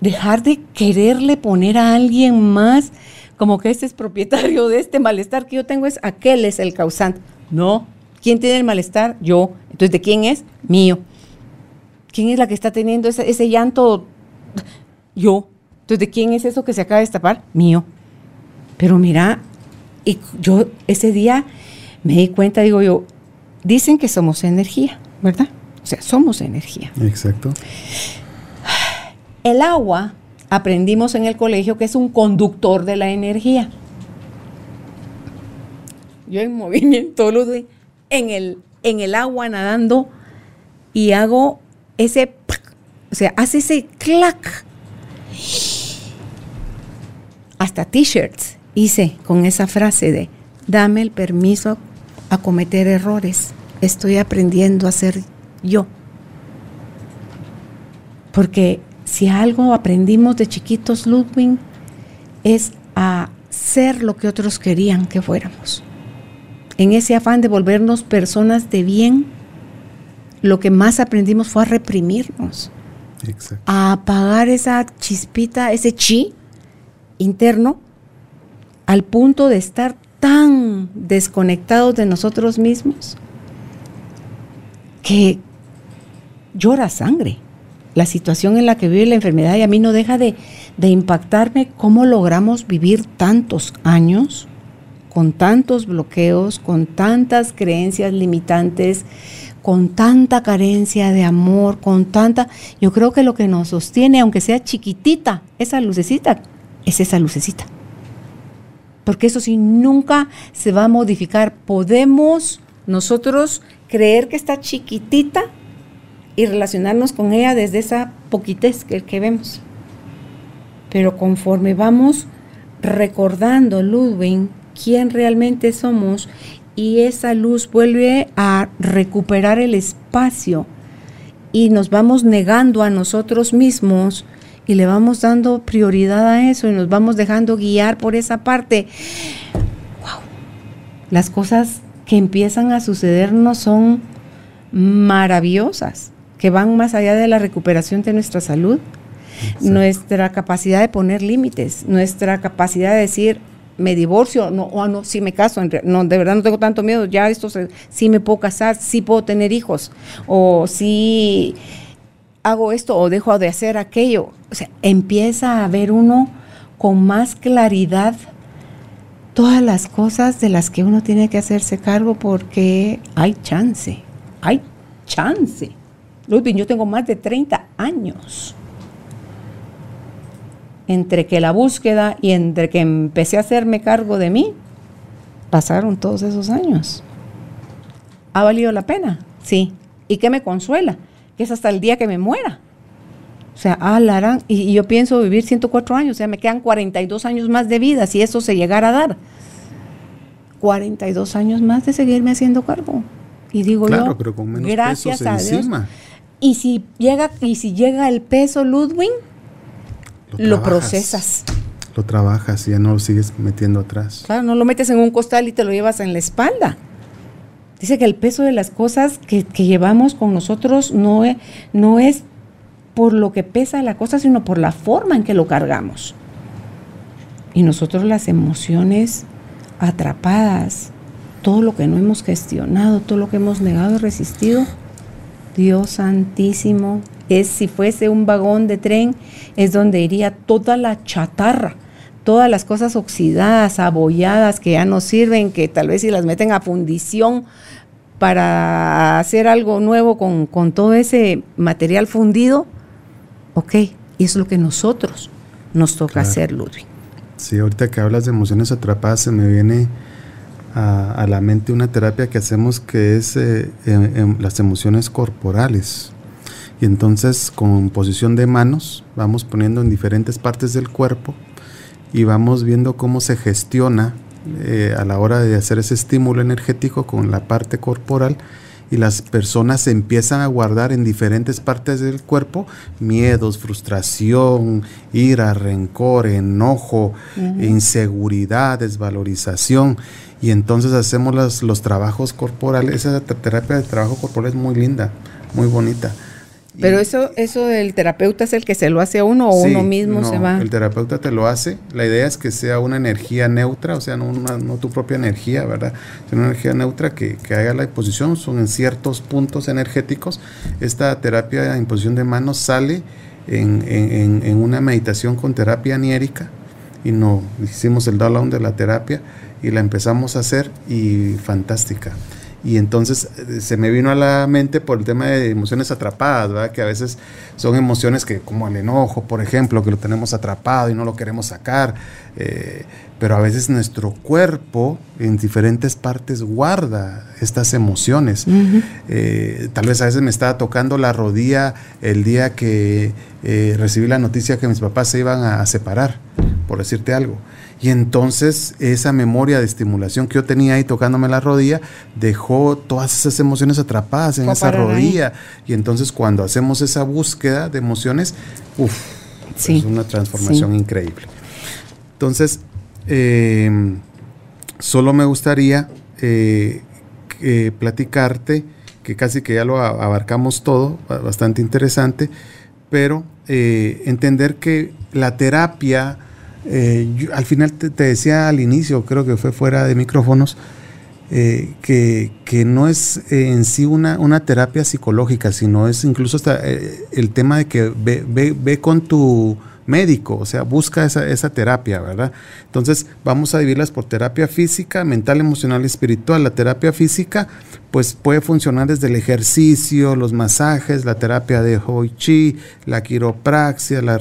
[0.00, 2.92] dejar de quererle poner a alguien más
[3.38, 6.74] como que este es propietario de este malestar que yo tengo, es aquel es el
[6.74, 7.20] causante.
[7.50, 7.86] No,
[8.22, 9.16] ¿quién tiene el malestar?
[9.20, 9.52] Yo.
[9.70, 10.44] Entonces, ¿de quién es?
[10.66, 10.98] Mío.
[12.12, 14.06] ¿Quién es la que está teniendo ese, ese llanto?
[15.18, 15.48] Yo.
[15.80, 17.42] Entonces, ¿de quién es eso que se acaba de destapar?
[17.52, 17.84] Mío.
[18.76, 19.40] Pero mira,
[20.04, 21.44] y yo ese día
[22.04, 23.04] me di cuenta, digo yo,
[23.64, 25.48] dicen que somos energía, ¿verdad?
[25.82, 26.92] O sea, somos energía.
[27.02, 27.52] Exacto.
[29.42, 30.14] El agua,
[30.50, 33.70] aprendimos en el colegio que es un conductor de la energía.
[36.28, 37.30] Yo en movimiento,
[38.10, 40.08] en el, en el agua nadando
[40.92, 41.60] y hago
[41.96, 42.34] ese,
[43.10, 44.64] o sea, hace ese clac.
[47.58, 50.28] Hasta t-shirts hice con esa frase de,
[50.66, 51.76] dame el permiso
[52.30, 53.52] a cometer errores.
[53.80, 55.22] Estoy aprendiendo a ser
[55.62, 55.86] yo.
[58.32, 61.58] Porque si algo aprendimos de chiquitos, Ludwig,
[62.44, 65.82] es a ser lo que otros querían que fuéramos.
[66.76, 69.26] En ese afán de volvernos personas de bien,
[70.42, 72.70] lo que más aprendimos fue a reprimirnos,
[73.66, 76.32] a apagar esa chispita, ese chi
[77.18, 77.78] interno,
[78.86, 83.16] al punto de estar tan desconectados de nosotros mismos
[85.02, 85.38] que
[86.54, 87.38] llora sangre.
[87.94, 90.36] La situación en la que vive la enfermedad y a mí no deja de,
[90.76, 94.46] de impactarme cómo logramos vivir tantos años
[95.08, 99.04] con tantos bloqueos, con tantas creencias limitantes,
[99.68, 102.48] con tanta carencia de amor, con tanta...
[102.80, 106.40] Yo creo que lo que nos sostiene, aunque sea chiquitita, esa lucecita,
[106.86, 107.66] es esa lucecita.
[109.04, 111.54] Porque eso sí, nunca se va a modificar.
[111.54, 115.42] Podemos nosotros creer que está chiquitita
[116.34, 119.60] y relacionarnos con ella desde esa poquitez que, que vemos.
[120.88, 122.26] Pero conforme vamos
[122.80, 124.48] recordando, Ludwig,
[124.82, 126.30] quién realmente somos
[126.78, 130.64] y esa luz vuelve a recuperar el espacio
[131.50, 134.24] y nos vamos negando a nosotros mismos
[134.64, 138.86] y le vamos dando prioridad a eso y nos vamos dejando guiar por esa parte.
[140.02, 140.20] Wow.
[141.10, 144.00] Las cosas que empiezan a sucedernos son
[144.70, 148.78] maravillosas, que van más allá de la recuperación de nuestra salud,
[149.60, 153.40] nuestra capacidad de poner límites, nuestra capacidad de decir,
[153.78, 157.06] me divorcio, no, o no, si me caso, no, de verdad no tengo tanto miedo,
[157.06, 157.48] ya esto
[157.88, 159.92] sí me puedo casar, sí puedo tener hijos,
[160.26, 161.54] o si
[162.42, 164.30] hago esto o dejo de hacer aquello.
[164.50, 166.28] O sea, empieza a ver uno
[166.76, 168.14] con más claridad
[169.34, 174.02] todas las cosas de las que uno tiene que hacerse cargo porque hay chance,
[174.40, 174.62] hay
[175.06, 175.70] chance.
[176.26, 178.54] Ludwig, yo tengo más de 30 años
[180.88, 184.54] entre que la búsqueda y entre que empecé a hacerme cargo de mí,
[185.50, 187.04] pasaron todos esos años.
[188.32, 189.20] ¿Ha valido la pena?
[189.42, 189.72] Sí.
[190.08, 190.96] ¿Y qué me consuela?
[191.36, 192.60] Que es hasta el día que me muera.
[193.54, 196.60] O sea, ah, Lara, y, y, yo pienso vivir 104 años, o sea, me quedan
[196.60, 199.16] 42 años más de vida si eso se llegara a dar.
[200.60, 203.02] 42 años más de seguirme haciendo cargo.
[203.52, 205.66] Y digo yo, pero con menos gracias a Dios.
[206.40, 209.10] Y si llega y si llega el peso Ludwig,
[210.38, 211.44] lo, procesas.
[211.94, 214.22] Lo trabajas y ya no lo sigues metiendo atrás.
[214.24, 216.76] Claro, no lo metes en un costal y te lo llevas en la espalda.
[217.80, 221.36] Dice que el peso de las cosas que, llevamos con nosotros no es,
[221.72, 222.22] no es
[222.94, 226.14] por lo que pesa la cosa, sino por la forma en que lo cargamos.
[227.54, 229.24] Y nosotros las emociones
[229.78, 230.90] atrapadas,
[231.42, 234.64] todo lo que no hemos gestionado, todo lo que hemos negado y resistido,
[235.56, 239.14] Dios santísimo, es si fuese un vagón de tren,
[239.56, 241.76] es donde iría toda la chatarra,
[242.24, 246.52] todas las cosas oxidadas, abolladas, que ya no sirven, que tal vez si las meten
[246.52, 247.44] a fundición
[248.18, 252.66] para hacer algo nuevo con, todo ese material fundido,
[253.54, 253.74] ok,
[254.18, 255.30] y es lo que nosotros
[255.74, 256.86] nos toca hacer, Ludwig.
[257.36, 259.86] Sí, ahorita que hablas de emociones atrapadas, se me viene
[260.74, 266.12] a, la mente una terapia que hacemos que es eh, em, las emociones corporales.
[266.80, 271.34] Y entonces con posición de manos vamos poniendo en diferentes partes del cuerpo
[272.12, 274.14] y vamos viendo cómo se gestiona
[274.60, 278.38] eh, a la hora de hacer ese estímulo energético con la parte corporal
[278.90, 282.66] y las personas se empiezan a guardar en diferentes partes del cuerpo
[283.00, 284.82] miedos, frustración,
[285.12, 289.98] ira, rencor, enojo, inseguridad, desvalorización.
[290.40, 292.94] Y entonces hacemos los, los trabajos corporales.
[293.04, 295.12] Esa terapia de trabajo corporal es muy linda,
[295.54, 296.14] muy bonita.
[296.80, 299.82] Pero eso, eso del terapeuta es el que se lo hace a uno o uno
[299.82, 300.60] mismo se va.
[300.60, 301.76] El terapeuta te lo hace.
[301.92, 305.64] La idea es que sea una energía neutra, o sea, no, no tu propia energía,
[305.64, 305.92] ¿verdad?
[306.30, 308.36] Sino una energía neutra que, que, haga la imposición.
[308.36, 310.40] Son en ciertos puntos energéticos.
[310.80, 313.02] Esta terapia de imposición de manos sale
[313.48, 316.48] en, en, en una meditación con terapia aniérica.
[317.02, 319.20] Y no hicimos el download de la terapia
[319.62, 322.12] y la empezamos a hacer y fantástica.
[322.64, 326.52] Y entonces eh, se me vino a la mente por el tema de emociones atrapadas,
[326.52, 326.72] ¿verdad?
[326.72, 327.18] Que a veces
[327.56, 331.14] son emociones que, como el enojo, por ejemplo, que lo tenemos atrapado y no lo
[331.14, 331.94] queremos sacar.
[332.36, 332.84] Eh,
[333.18, 338.46] pero a veces nuestro cuerpo en diferentes partes guarda estas emociones.
[339.08, 343.12] Eh, tal vez a veces me estaba tocando la rodilla el día que
[343.76, 346.20] recibí la noticia que mis papás se iban a separar
[346.68, 347.38] por decirte algo.
[347.80, 351.80] Y entonces esa memoria de estimulación que yo tenía ahí tocándome la rodilla
[352.16, 355.32] dejó todas esas emociones atrapadas en esa rodilla.
[355.66, 358.34] Y entonces cuando hacemos esa búsqueda de emociones,
[358.78, 358.92] uff,
[359.56, 361.26] es una transformación increíble.
[362.14, 362.60] Entonces,
[363.06, 363.70] eh,
[364.78, 365.88] solo me gustaría
[366.20, 366.82] eh,
[367.78, 368.64] platicarte,
[369.04, 372.28] que casi que ya lo abarcamos todo, bastante interesante,
[372.90, 376.18] pero eh, entender que la terapia,
[376.70, 380.56] eh, al final te, decía al inicio, creo que fue fuera de micrófonos,
[381.30, 387.30] eh, que, no es en sí una, una, terapia psicológica, sino es incluso hasta el
[387.30, 388.24] tema de que ve,
[388.58, 389.56] ve con tu
[389.88, 392.30] médico, o sea, busca esa, esa, terapia, ¿verdad?
[392.66, 396.44] Entonces, vamos a dividirlas por terapia física, mental, emocional y espiritual.
[396.44, 397.48] La terapia física,
[397.90, 404.02] pues puede funcionar desde el ejercicio, los masajes, la terapia de Hoi Chi, la quiropraxia,
[404.02, 404.20] la,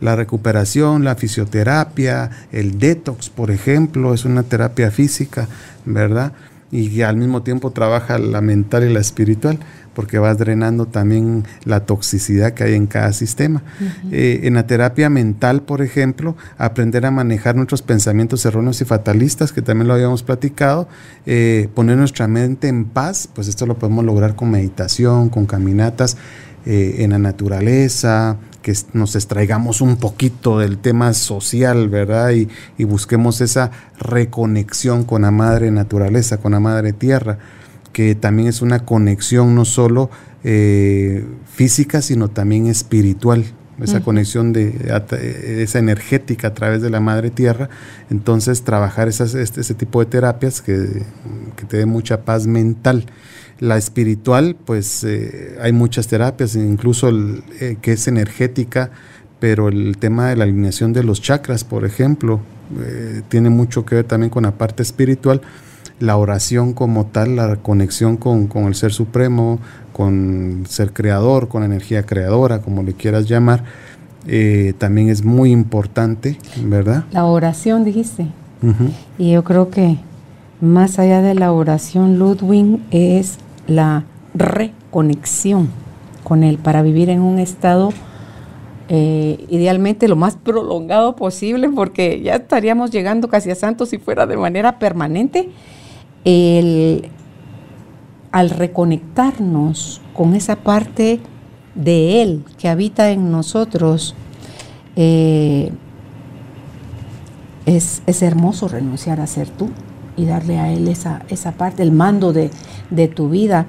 [0.00, 5.48] la recuperación, la fisioterapia, el detox, por ejemplo, es una terapia física,
[5.86, 6.34] ¿verdad?
[6.70, 9.58] Y al mismo tiempo trabaja la mental y la espiritual
[9.94, 13.62] porque vas drenando también la toxicidad que hay en cada sistema.
[14.10, 19.52] Eh, en la terapia mental, por ejemplo, aprender a manejar nuestros pensamientos erróneos y fatalistas,
[19.52, 20.88] que también lo habíamos platicado,
[21.26, 26.16] eh, poner nuestra mente en paz, pues esto lo podemos lograr con meditación, con caminatas
[26.66, 32.30] eh, en la naturaleza, que nos extraigamos un poquito del tema social, ¿verdad?
[32.32, 37.38] Y, y busquemos esa reconexión con la madre naturaleza, con la madre tierra
[37.92, 40.10] que también es una conexión no solo
[40.44, 43.44] eh, física, sino también espiritual,
[43.82, 44.74] esa conexión de
[45.62, 47.70] esa energética a través de la madre tierra.
[48.10, 51.02] Entonces, trabajar esas, este, ese tipo de terapias que,
[51.66, 53.06] te dé mucha paz mental.
[53.58, 58.90] La espiritual, pues eh, hay muchas terapias, incluso el, eh, que es energética,
[59.38, 62.40] pero el tema de la alineación de los chakras, por ejemplo,
[63.28, 65.40] tiene mucho que ver también con la parte espiritual
[66.00, 69.58] la oración como tal, la conexión con, el Ser Supremo,
[69.92, 73.62] con ser creador, con energía creadora, como le quieras llamar,
[74.26, 77.04] eh, también es muy importante, ¿verdad?
[77.12, 78.26] La oración, dijiste.
[79.18, 79.98] Y yo creo que
[80.60, 84.04] más allá de la oración, Ludwig, es la
[84.34, 85.70] reconexión
[86.24, 87.90] con Él para vivir en un estado
[88.88, 94.26] eh, idealmente lo más prolongado posible, porque ya estaríamos llegando casi a santos si fuera
[94.26, 95.48] de manera permanente
[96.24, 97.08] el,
[98.32, 101.20] al reconectarnos con esa parte
[101.74, 104.14] de Él que habita en nosotros,
[104.96, 105.72] eh,
[107.66, 109.70] es, hermoso renunciar a ser tú
[110.16, 112.50] y darle a Él esa, esa parte, el mando de,
[112.90, 113.66] de tu vida.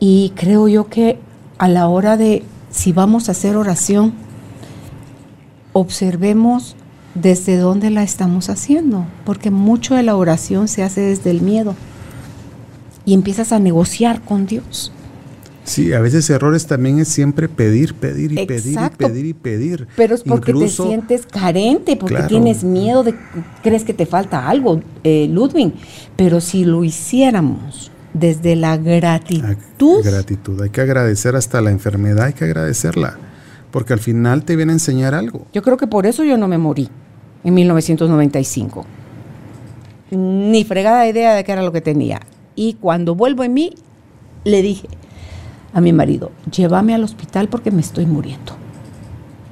[0.00, 1.18] Y creo yo que
[1.58, 4.12] a la hora de, si vamos a hacer oración,
[5.72, 6.76] observemos
[7.14, 11.76] desde dónde la estamos haciendo, porque mucho de la oración se hace desde el miedo
[13.04, 14.92] y empiezas a negociar con Dios.
[15.64, 19.88] Sí, a veces errores también es siempre pedir, pedir y pedir y pedir y pedir.
[19.96, 23.14] Pero es porque te sientes carente, porque tienes miedo de,
[23.62, 25.72] crees que te falta algo, eh, Ludwig.
[26.16, 30.04] Pero si lo hiciéramos desde la gratitud.
[30.04, 33.16] gratitud, hay que agradecer hasta la enfermedad, hay que agradecerla,
[33.70, 35.46] porque al final te viene a enseñar algo.
[35.54, 36.90] Yo creo que por eso yo no me morí
[37.42, 38.84] en 1995.
[40.10, 42.20] Ni fregada idea de qué era lo que tenía.
[42.56, 43.74] Y cuando vuelvo en mí,
[44.44, 44.88] le dije
[45.72, 48.52] a mi marido, llévame al hospital porque me estoy muriendo.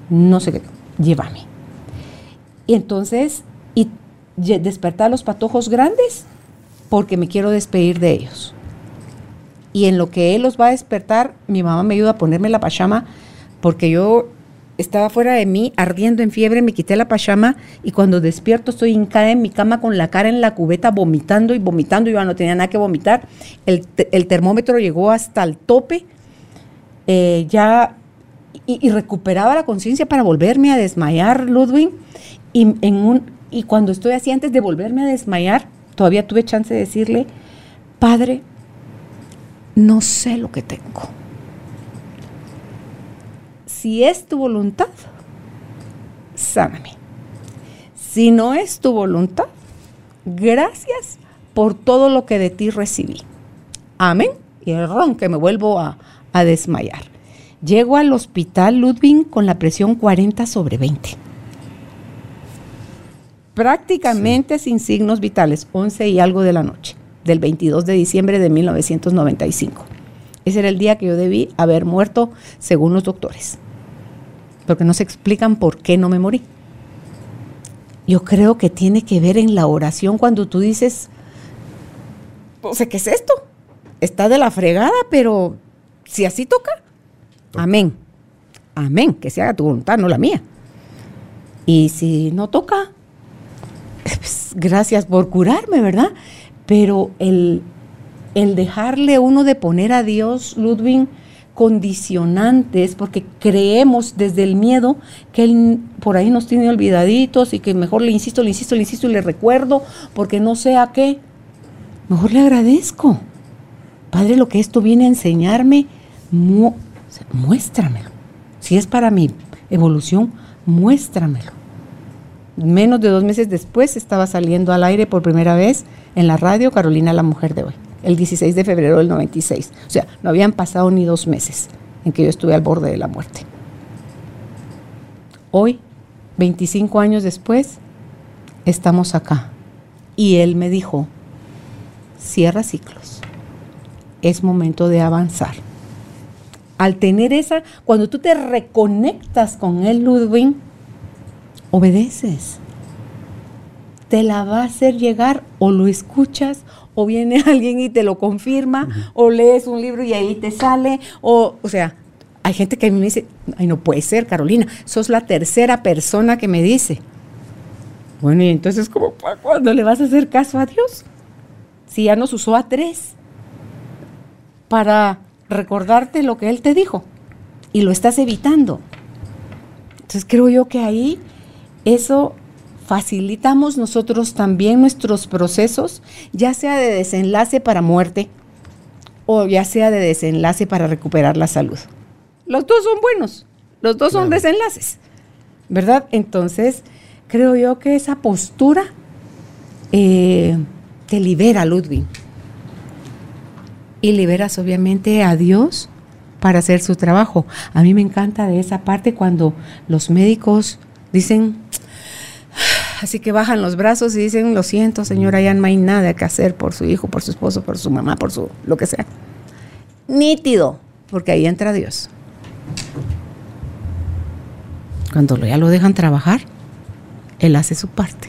[0.08, 0.62] No sé qué,
[0.98, 1.46] llévame.
[2.66, 3.42] Y entonces,
[3.74, 3.88] y
[4.36, 6.24] despertar a los patojos grandes
[6.88, 8.54] porque me quiero despedir de ellos.
[9.72, 12.50] Y en lo que él los va a despertar, mi mamá me ayuda a ponerme
[12.50, 13.06] la pachama
[13.60, 14.28] porque yo
[14.78, 18.92] estaba fuera de mí, ardiendo en fiebre, me quité la pachama y cuando despierto estoy
[18.92, 22.10] hincada en mi cama con la cara en la cubeta, vomitando y vomitando.
[22.10, 23.28] Yo no tenía nada que vomitar.
[23.66, 23.86] El,
[24.26, 26.04] termómetro llegó hasta el tope.
[27.06, 27.96] Eh, ya
[28.66, 31.90] y, recuperaba la conciencia para volverme a desmayar, Ludwig.
[32.52, 37.26] Y cuando estoy así, antes de volverme a desmayar, todavía tuve chance de decirle,
[37.98, 38.42] Padre,
[39.74, 41.21] no sé lo que tengo
[43.82, 44.86] si es tu voluntad,
[46.36, 46.92] sáname.
[47.96, 49.46] Si no es tu voluntad,
[50.24, 51.18] gracias
[51.52, 53.22] por todo lo que de ti recibí.
[53.98, 54.30] Amén.
[54.64, 55.98] Y el ron que me vuelvo a,
[56.32, 57.02] desmayar.
[57.60, 61.16] Llego al hospital Ludwig con la presión 40 sobre 20.
[63.54, 66.94] Prácticamente sin signos vitales, 11 y algo de la noche,
[67.24, 69.84] del 22 de diciembre de 1995.
[70.44, 72.30] Ese era el día que yo debí haber muerto
[72.60, 73.58] según los doctores
[74.72, 76.40] porque no se explican por qué no me morí.
[78.06, 81.10] yo creo que tiene que ver en la oración cuando tú dices,
[82.62, 83.34] o sea, ¿qué es esto?
[84.00, 85.56] Está de la fregada, pero
[86.06, 86.70] si así toca,
[87.54, 87.92] amén.
[88.74, 90.40] Amén, que se haga tu voluntad, no la mía.
[91.66, 92.92] Y si no toca,
[94.04, 96.12] pues, gracias por curarme, ¿verdad?
[96.64, 97.60] Pero el,
[98.34, 101.08] el dejarle uno de poner a Dios, Ludwig,
[101.54, 104.96] condicionantes, porque creemos desde el miedo
[105.32, 108.82] que Él por ahí nos tiene olvidaditos y que mejor le insisto, le insisto, le
[108.82, 109.82] insisto y le recuerdo,
[110.14, 111.18] porque no sé a qué.
[112.08, 113.18] Mejor le agradezco.
[114.10, 115.86] Padre, lo que esto viene a enseñarme,
[117.32, 118.10] muéstramelo.
[118.60, 119.30] Si es para mi
[119.70, 120.32] evolución,
[120.66, 121.52] muéstramelo.
[122.56, 125.84] Menos de dos meses después estaba saliendo al aire por primera vez
[126.14, 129.72] en la radio Carolina, la mujer de hoy el 16 de febrero del 96.
[129.86, 131.68] O sea, no habían pasado ni dos meses
[132.04, 133.42] en que yo estuve al borde de la muerte.
[135.50, 135.78] Hoy,
[136.38, 137.78] 25 años después,
[138.64, 139.50] estamos acá.
[140.16, 141.06] Y él me dijo,
[142.18, 143.20] cierra ciclos.
[144.22, 145.54] Es momento de avanzar.
[146.78, 150.54] Al tener esa, cuando tú te reconectas con él, Ludwig,
[151.70, 152.58] obedeces.
[154.08, 158.18] Te la va a hacer llegar o lo escuchas o viene alguien y te lo
[158.18, 161.96] confirma, o lees un libro y ahí te sale, o, o sea,
[162.42, 165.82] hay gente que a mí me dice, ay, no puede ser, Carolina, sos la tercera
[165.82, 167.00] persona que me dice.
[168.20, 171.04] Bueno, y entonces, ¿cómo, ¿cuándo le vas a hacer caso a Dios?
[171.86, 173.14] Si ya nos usó a tres
[174.68, 177.04] para recordarte lo que Él te dijo
[177.72, 178.80] y lo estás evitando.
[179.92, 181.18] Entonces creo yo que ahí
[181.84, 182.34] eso
[182.86, 186.02] facilitamos nosotros también nuestros procesos,
[186.32, 188.28] ya sea de desenlace para muerte
[189.26, 191.78] o ya sea de desenlace para recuperar la salud.
[192.46, 193.46] Los dos son buenos,
[193.80, 194.98] los dos son desenlaces,
[195.68, 196.06] ¿verdad?
[196.10, 196.82] Entonces,
[197.28, 198.84] creo yo que esa postura
[199.92, 200.58] eh,
[201.06, 202.04] te libera, Ludwig.
[204.00, 205.88] Y liberas obviamente a Dios
[206.40, 207.46] para hacer su trabajo.
[207.72, 209.54] A mí me encanta de esa parte cuando
[209.86, 210.80] los médicos
[211.12, 211.56] dicen,
[213.02, 216.24] Así que bajan los brazos y dicen, lo siento señora, ya no hay nada que
[216.24, 219.04] hacer por su hijo, por su esposo, por su mamá, por su lo que sea.
[220.06, 220.78] Nítido,
[221.10, 222.08] porque ahí entra Dios.
[225.12, 226.42] Cuando ya lo dejan trabajar,
[227.40, 228.28] Él hace su parte.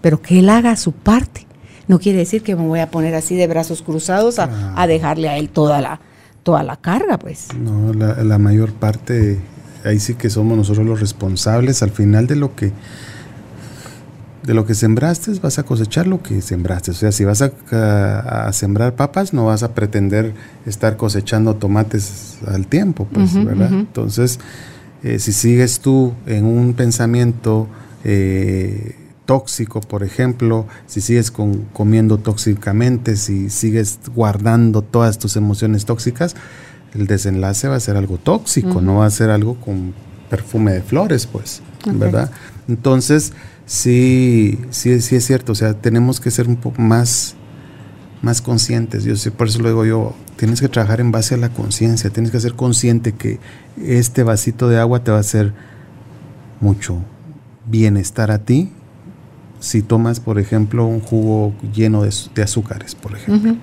[0.00, 1.46] Pero que Él haga su parte
[1.88, 5.36] no quiere decir que me voy a poner así de brazos cruzados a, dejarle a
[5.36, 6.00] Él toda la,
[6.42, 7.48] toda la carga, pues.
[7.54, 9.38] No, la, la mayor parte,
[9.84, 12.72] ahí sí que somos nosotros los responsables al final de lo que
[14.42, 16.90] de lo que sembraste vas a cosechar lo que sembraste.
[16.90, 20.34] O sea, si vas a, sembrar papas, no vas a pretender
[20.66, 23.72] estar cosechando tomates al tiempo, pues, ¿verdad?
[23.72, 24.40] Entonces,
[25.02, 27.68] eh, si sigues tú en un pensamiento
[28.04, 28.96] eh,
[29.26, 36.34] tóxico, por ejemplo, si sigues comiendo tóxicamente, si sigues guardando todas tus emociones tóxicas,
[36.94, 39.94] el desenlace va a ser algo tóxico, no va a ser algo con
[40.28, 42.30] perfume de flores, pues, ¿verdad?
[42.68, 43.32] Entonces,
[43.66, 47.34] sí, sí, sí es cierto, o sea, tenemos que ser un poco más,
[48.22, 49.04] más conscientes.
[49.04, 52.10] Yo sé, por eso lo digo yo, tienes que trabajar en base a la conciencia,
[52.10, 53.38] tienes que ser consciente que
[53.82, 55.52] este vasito de agua te va a hacer
[56.60, 56.98] mucho
[57.66, 58.70] bienestar a ti
[59.62, 63.56] si tomas, por ejemplo, un jugo lleno de, azúcares, por ejemplo.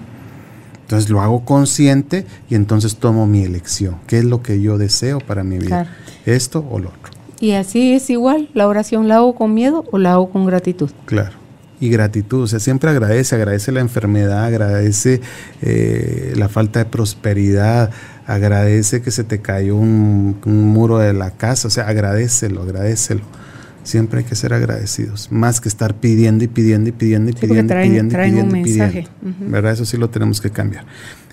[0.82, 3.98] Entonces lo hago consciente y entonces tomo mi elección.
[4.08, 5.94] ¿Qué es lo que yo deseo para mi vida?
[6.26, 7.19] ¿Esto o lo otro?
[7.40, 10.90] Y así es igual, la oración la hago con miedo o la hago con gratitud.
[11.06, 11.32] Claro.
[11.82, 15.22] Y gratitud, o sea, siempre agradece, agradece la enfermedad, agradece
[15.62, 17.92] eh, la falta de prosperidad,
[18.28, 23.22] agradece que se te cayó un, muro de la casa, o sea, agradecelo, agradecelo.
[23.84, 27.74] Siempre hay que ser agradecidos, más que estar pidiendo y pidiendo y pidiendo y pidiendo,
[27.74, 29.10] y pidiendo, y pidiendo, pidiendo.
[29.48, 29.72] ¿Verdad?
[29.72, 30.86] Eso sí lo tenemos que cambiar.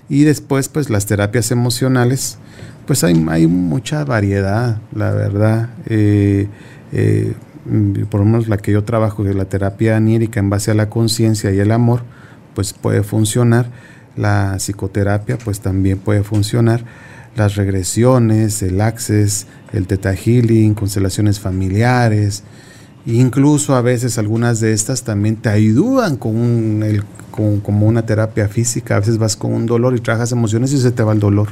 [0.07, 2.37] Y después, pues las terapias emocionales,
[2.87, 5.69] pues hay, mucha variedad, la verdad.
[5.85, 6.47] Eh,
[6.93, 7.33] eh,
[8.09, 10.89] por lo menos la que yo trabajo, que la terapia anírica en base a la
[10.89, 12.01] conciencia y el amor,
[12.55, 13.69] pues puede funcionar.
[14.15, 16.85] La psicoterapia, pues también puede funcionar.
[17.35, 22.43] Las regresiones, el access, el teta healing, constelaciones familiares,
[23.05, 28.47] incluso a veces algunas de estas también te ayudan con, el, con como una terapia
[28.47, 28.95] física.
[28.95, 31.49] A veces vas con un dolor y trabajas emociones y se te va el dolor.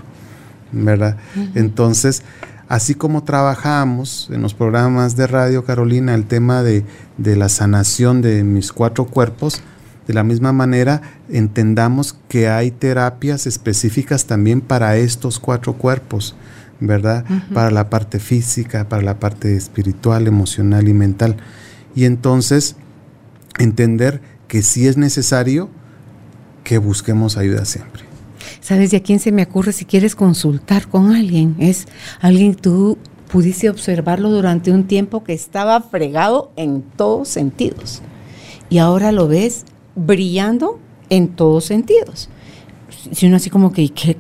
[0.75, 1.17] ¿Verdad?
[1.55, 2.23] Entonces,
[2.67, 6.85] así como trabajamos en los programas de Radio Carolina el tema de,
[7.17, 9.61] la sanación de mis cuatro cuerpos,
[10.07, 16.35] de la misma manera entendamos que hay terapias específicas también para estos cuatro cuerpos,
[16.79, 17.25] ¿verdad?
[17.53, 21.37] Para la parte física, para la parte espiritual, emocional y mental.
[21.95, 22.75] y entonces
[23.57, 25.69] entender que sí es necesario
[26.63, 28.04] que busquemos ayuda siempre.
[28.65, 31.55] ¿Sabes de a quién se me ocurre si quieres consultar con alguien?
[31.59, 31.85] Es
[32.19, 32.97] alguien tú
[33.31, 38.01] pudiste observarlo durante un tiempo que estaba fregado en todos sentidos.
[38.71, 39.65] Y ahora lo ves
[39.95, 40.79] brillando
[41.11, 42.27] en todos sentidos.
[43.11, 44.17] Si uno así como que, ¿qué,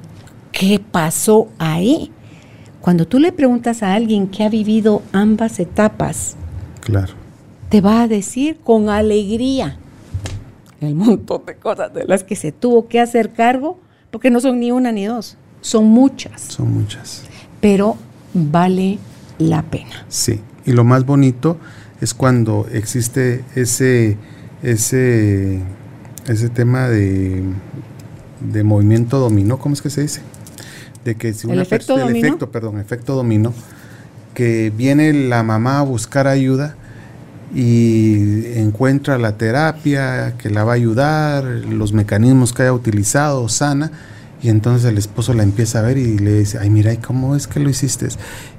[0.51, 2.11] qué pasó ahí?
[2.81, 6.35] Cuando tú le preguntas a alguien que ha vivido ambas etapas,
[6.81, 7.15] claro.
[7.69, 9.79] te va a decir con alegría
[10.81, 13.79] el montón de cosas de las que se tuvo que hacer cargo,
[14.15, 16.41] porque no son ni una ni dos, son muchas.
[16.41, 17.23] Son muchas.
[17.59, 17.97] Pero
[18.33, 18.97] vale
[19.39, 20.05] la pena.
[20.07, 21.57] Sí, y lo más bonito
[21.99, 24.15] es cuando existe ese,
[24.63, 25.59] ese,
[26.29, 27.43] ese tema de,
[28.39, 30.21] de movimiento dominó, ¿cómo es que se dice?
[31.03, 32.25] De que si ¿El efecto dominó?
[32.25, 33.51] efecto, perdón, efecto dominó,
[34.33, 36.77] que viene la mamá a buscar ayuda
[37.53, 43.91] y encuentra la terapia que la va a ayudar, los mecanismos que haya utilizado, sana,
[44.45, 47.35] y entonces el esposo la empieza a ver y le dice, ay, mira, ¿y cómo
[47.35, 48.09] es que lo hiciste?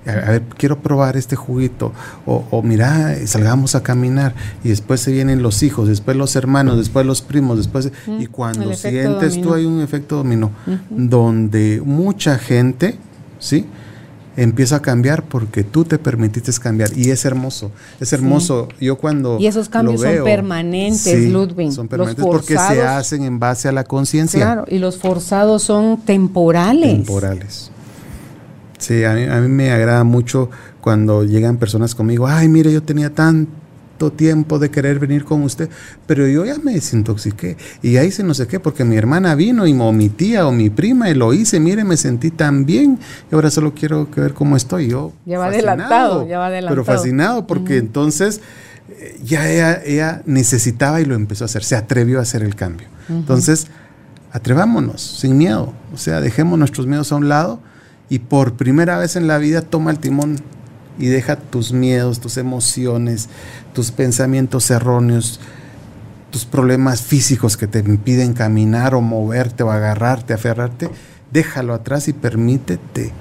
[0.05, 1.93] A, ver, quiero probar este juguito.
[2.25, 4.35] O, o, mira, salgamos a caminar.
[4.65, 7.93] Y después se vienen los hijos, después los hermanos, después los primos, después...
[8.07, 9.49] Mm, y cuando sientes dominó.
[9.49, 10.51] tú hay un efecto dominó,
[10.91, 12.99] donde mucha gente,
[13.39, 13.67] ¿sí?
[14.37, 18.69] Empieza a cambiar porque tú te permitiste cambiar y es hermoso, es hermoso.
[18.81, 21.73] Yo cuando Y esos cambios lo son permanentes, sí, Ludwig.
[21.73, 24.41] Son Los permanentes porque se hacen en base a la conciencia.
[24.41, 26.97] Claro, y los forzados son temporales.
[26.97, 27.71] temporales.
[28.79, 30.51] Sí, a mí, a mí me agrada mucho
[30.81, 33.51] cuando llegan personas conmigo, ay, mire, yo tenía tanto
[33.97, 35.69] tiempo de querer venir con usted,
[36.07, 39.67] pero yo ya me desintoxiqué y ya hice no sé qué, porque mi hermana vino
[39.67, 42.99] y o mi tía o mi prima y lo hice, mire, me sentí tan bien
[43.31, 44.89] y ahora solo quiero ver cómo estoy.
[44.89, 46.85] Yo Ya va adelantado, ya va adelantado.
[46.85, 48.41] Pero fascinado porque entonces
[48.89, 52.55] eh, ya ella, ella necesitaba y lo empezó a hacer, se atrevió a hacer el
[52.55, 52.89] cambio.
[53.09, 53.69] Entonces,
[54.33, 57.61] atrevámonos, sin miedo, o sea, dejemos nuestros miedos a un lado
[58.09, 60.37] y por primera vez en la vida toma el timón
[60.99, 63.29] y deja tus miedos, tus emociones,
[63.75, 65.41] tus pensamientos erróneos,
[66.31, 70.89] tus problemas físicos que te impiden caminar o moverte o agarrarte, aferrarte,
[71.33, 73.13] déjalo atrás y permítete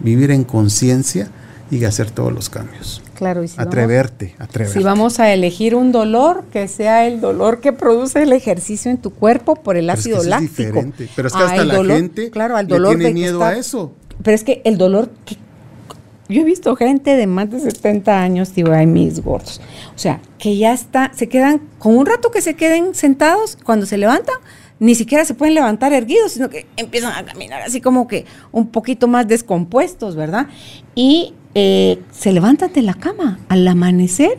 [0.00, 1.28] vivir en conciencia
[1.70, 3.02] y hacer todos los cambios.
[3.14, 4.78] Claro, y si vamos- Atreverte, atreverte.
[4.78, 8.96] Si vamos a elegir un dolor, que sea el dolor que produce el ejercicio en
[8.96, 10.52] tu cuerpo por el Pero es que ácido es láctico.
[10.56, 11.08] diferente.
[11.14, 13.48] Pero es que Ah, hasta la dolor- gente claro, al le dolor tiene miedo está-
[13.50, 13.92] a eso.
[14.22, 15.36] Pero es que el dolor que
[16.30, 19.60] yo he visto gente de más de 70 años, digo, ay, mis gordos.
[19.94, 23.84] O sea, que ya está, se quedan, con un rato que se queden sentados, cuando
[23.84, 24.36] se levantan,
[24.78, 28.68] ni siquiera se pueden levantar erguidos, sino que empiezan a caminar así como que un
[28.68, 30.46] poquito más descompuestos, ¿verdad?
[30.94, 34.38] Y eh, se levantan de la cama al amanecer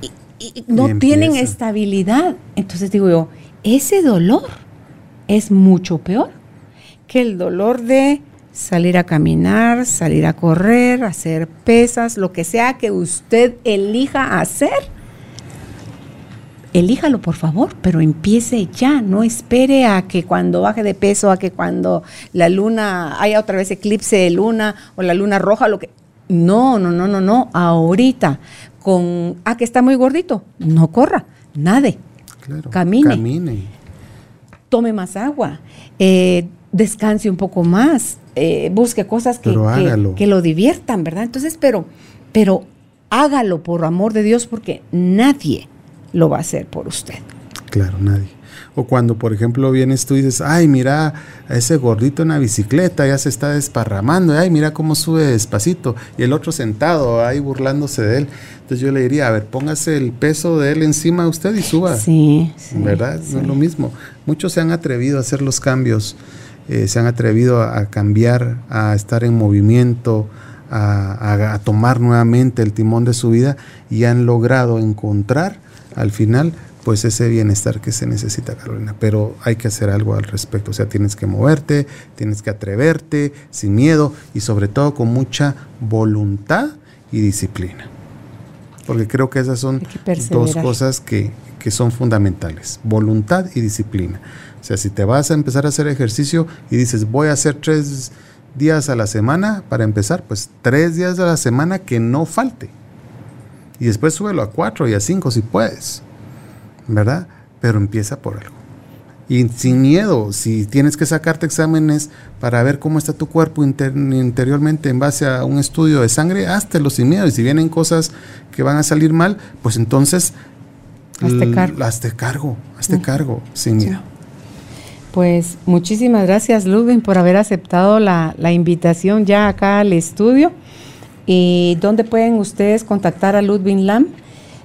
[0.00, 0.10] y,
[0.54, 2.36] y no Y tienen estabilidad.
[2.56, 3.28] Entonces digo yo,
[3.62, 4.48] ese dolor
[5.28, 6.30] es mucho peor
[7.06, 8.22] que el dolor de
[8.52, 14.70] salir a caminar, salir a correr, hacer pesas, lo que sea que usted elija hacer.
[16.72, 21.36] Elíjalo, por favor, pero empiece ya, no espere a que cuando baje de peso, a
[21.36, 25.80] que cuando la luna haya otra vez eclipse de luna o la luna roja, lo
[25.80, 25.90] que
[26.28, 28.38] no, no, no, no, no, ahorita
[28.78, 31.98] con ah que está muy gordito, no corra, nade,
[32.40, 33.10] Claro, Camine.
[33.10, 33.64] Camine.
[34.68, 35.58] tome más agua,
[35.98, 39.50] eh, descanse un poco más, eh, busque cosas que,
[40.16, 41.24] que- lo diviertan, ¿verdad?
[41.24, 41.84] Entonces, pero,
[42.32, 42.64] pero
[43.10, 45.68] hágalo por amor de Dios porque nadie
[46.12, 47.14] lo va a hacer por usted.
[47.70, 48.28] Claro, nadie.
[48.76, 51.14] O cuando, por ejemplo, vienes tú y dices, ay, mira
[51.48, 55.96] a ese gordito en la bicicleta, ya se está desparramando, ay, mira cómo sube despacito,
[56.16, 58.26] y el otro sentado ahí burlándose de él.
[58.62, 61.62] Entonces yo le diría, a ver, póngase el peso de él encima de usted y
[61.62, 61.96] suba.
[61.96, 63.20] Sí, sí, ¿Verdad?
[63.24, 63.34] sí.
[63.34, 63.92] No es lo mismo.
[64.26, 66.14] Muchos se han atrevido a hacer los cambios,
[66.70, 70.30] eh, se han atrevido a, a cambiar, a estar en movimiento,
[70.70, 73.56] a, tomar nuevamente el timón de su vida
[73.90, 75.58] y han logrado encontrar
[75.96, 76.52] al final
[76.84, 78.94] pues ese bienestar que se necesita, Carolina.
[78.98, 80.70] Pero hay que hacer algo al respecto.
[80.70, 85.56] O sea, tienes que moverte, tienes que atreverte sin miedo y sobre todo con mucha
[85.80, 86.70] voluntad
[87.12, 87.86] y disciplina.
[88.86, 94.20] Porque creo que esas son que dos cosas que, que son fundamentales, voluntad y disciplina.
[94.60, 97.54] O sea, si te vas a empezar a hacer ejercicio y dices, voy a hacer
[97.54, 98.12] tres
[98.56, 102.70] días a la semana para empezar, pues tres días a la semana que no falte.
[103.78, 106.02] Y después súbelo a cuatro y a cinco si puedes,
[106.88, 107.26] ¿verdad?
[107.60, 108.54] Pero empieza por algo.
[109.28, 110.32] y sin miedo.
[110.32, 112.10] Si tienes que sacarte exámenes
[112.40, 116.90] para ver cómo está tu cuerpo interiormente en base a un estudio de sangre, háztelo
[116.90, 117.26] sin miedo.
[117.28, 118.10] Y si vienen cosas
[118.50, 120.34] que van a salir mal, pues entonces
[121.22, 121.84] hazte cargo.
[121.84, 124.00] Hazte cargo, hazte cargo, sin miedo.
[125.12, 130.52] Pues muchísimas gracias, Ludwig, por haber aceptado la, invitación ya acá al estudio.
[131.26, 134.06] ¿Y dónde pueden ustedes contactar a Ludwig Lam?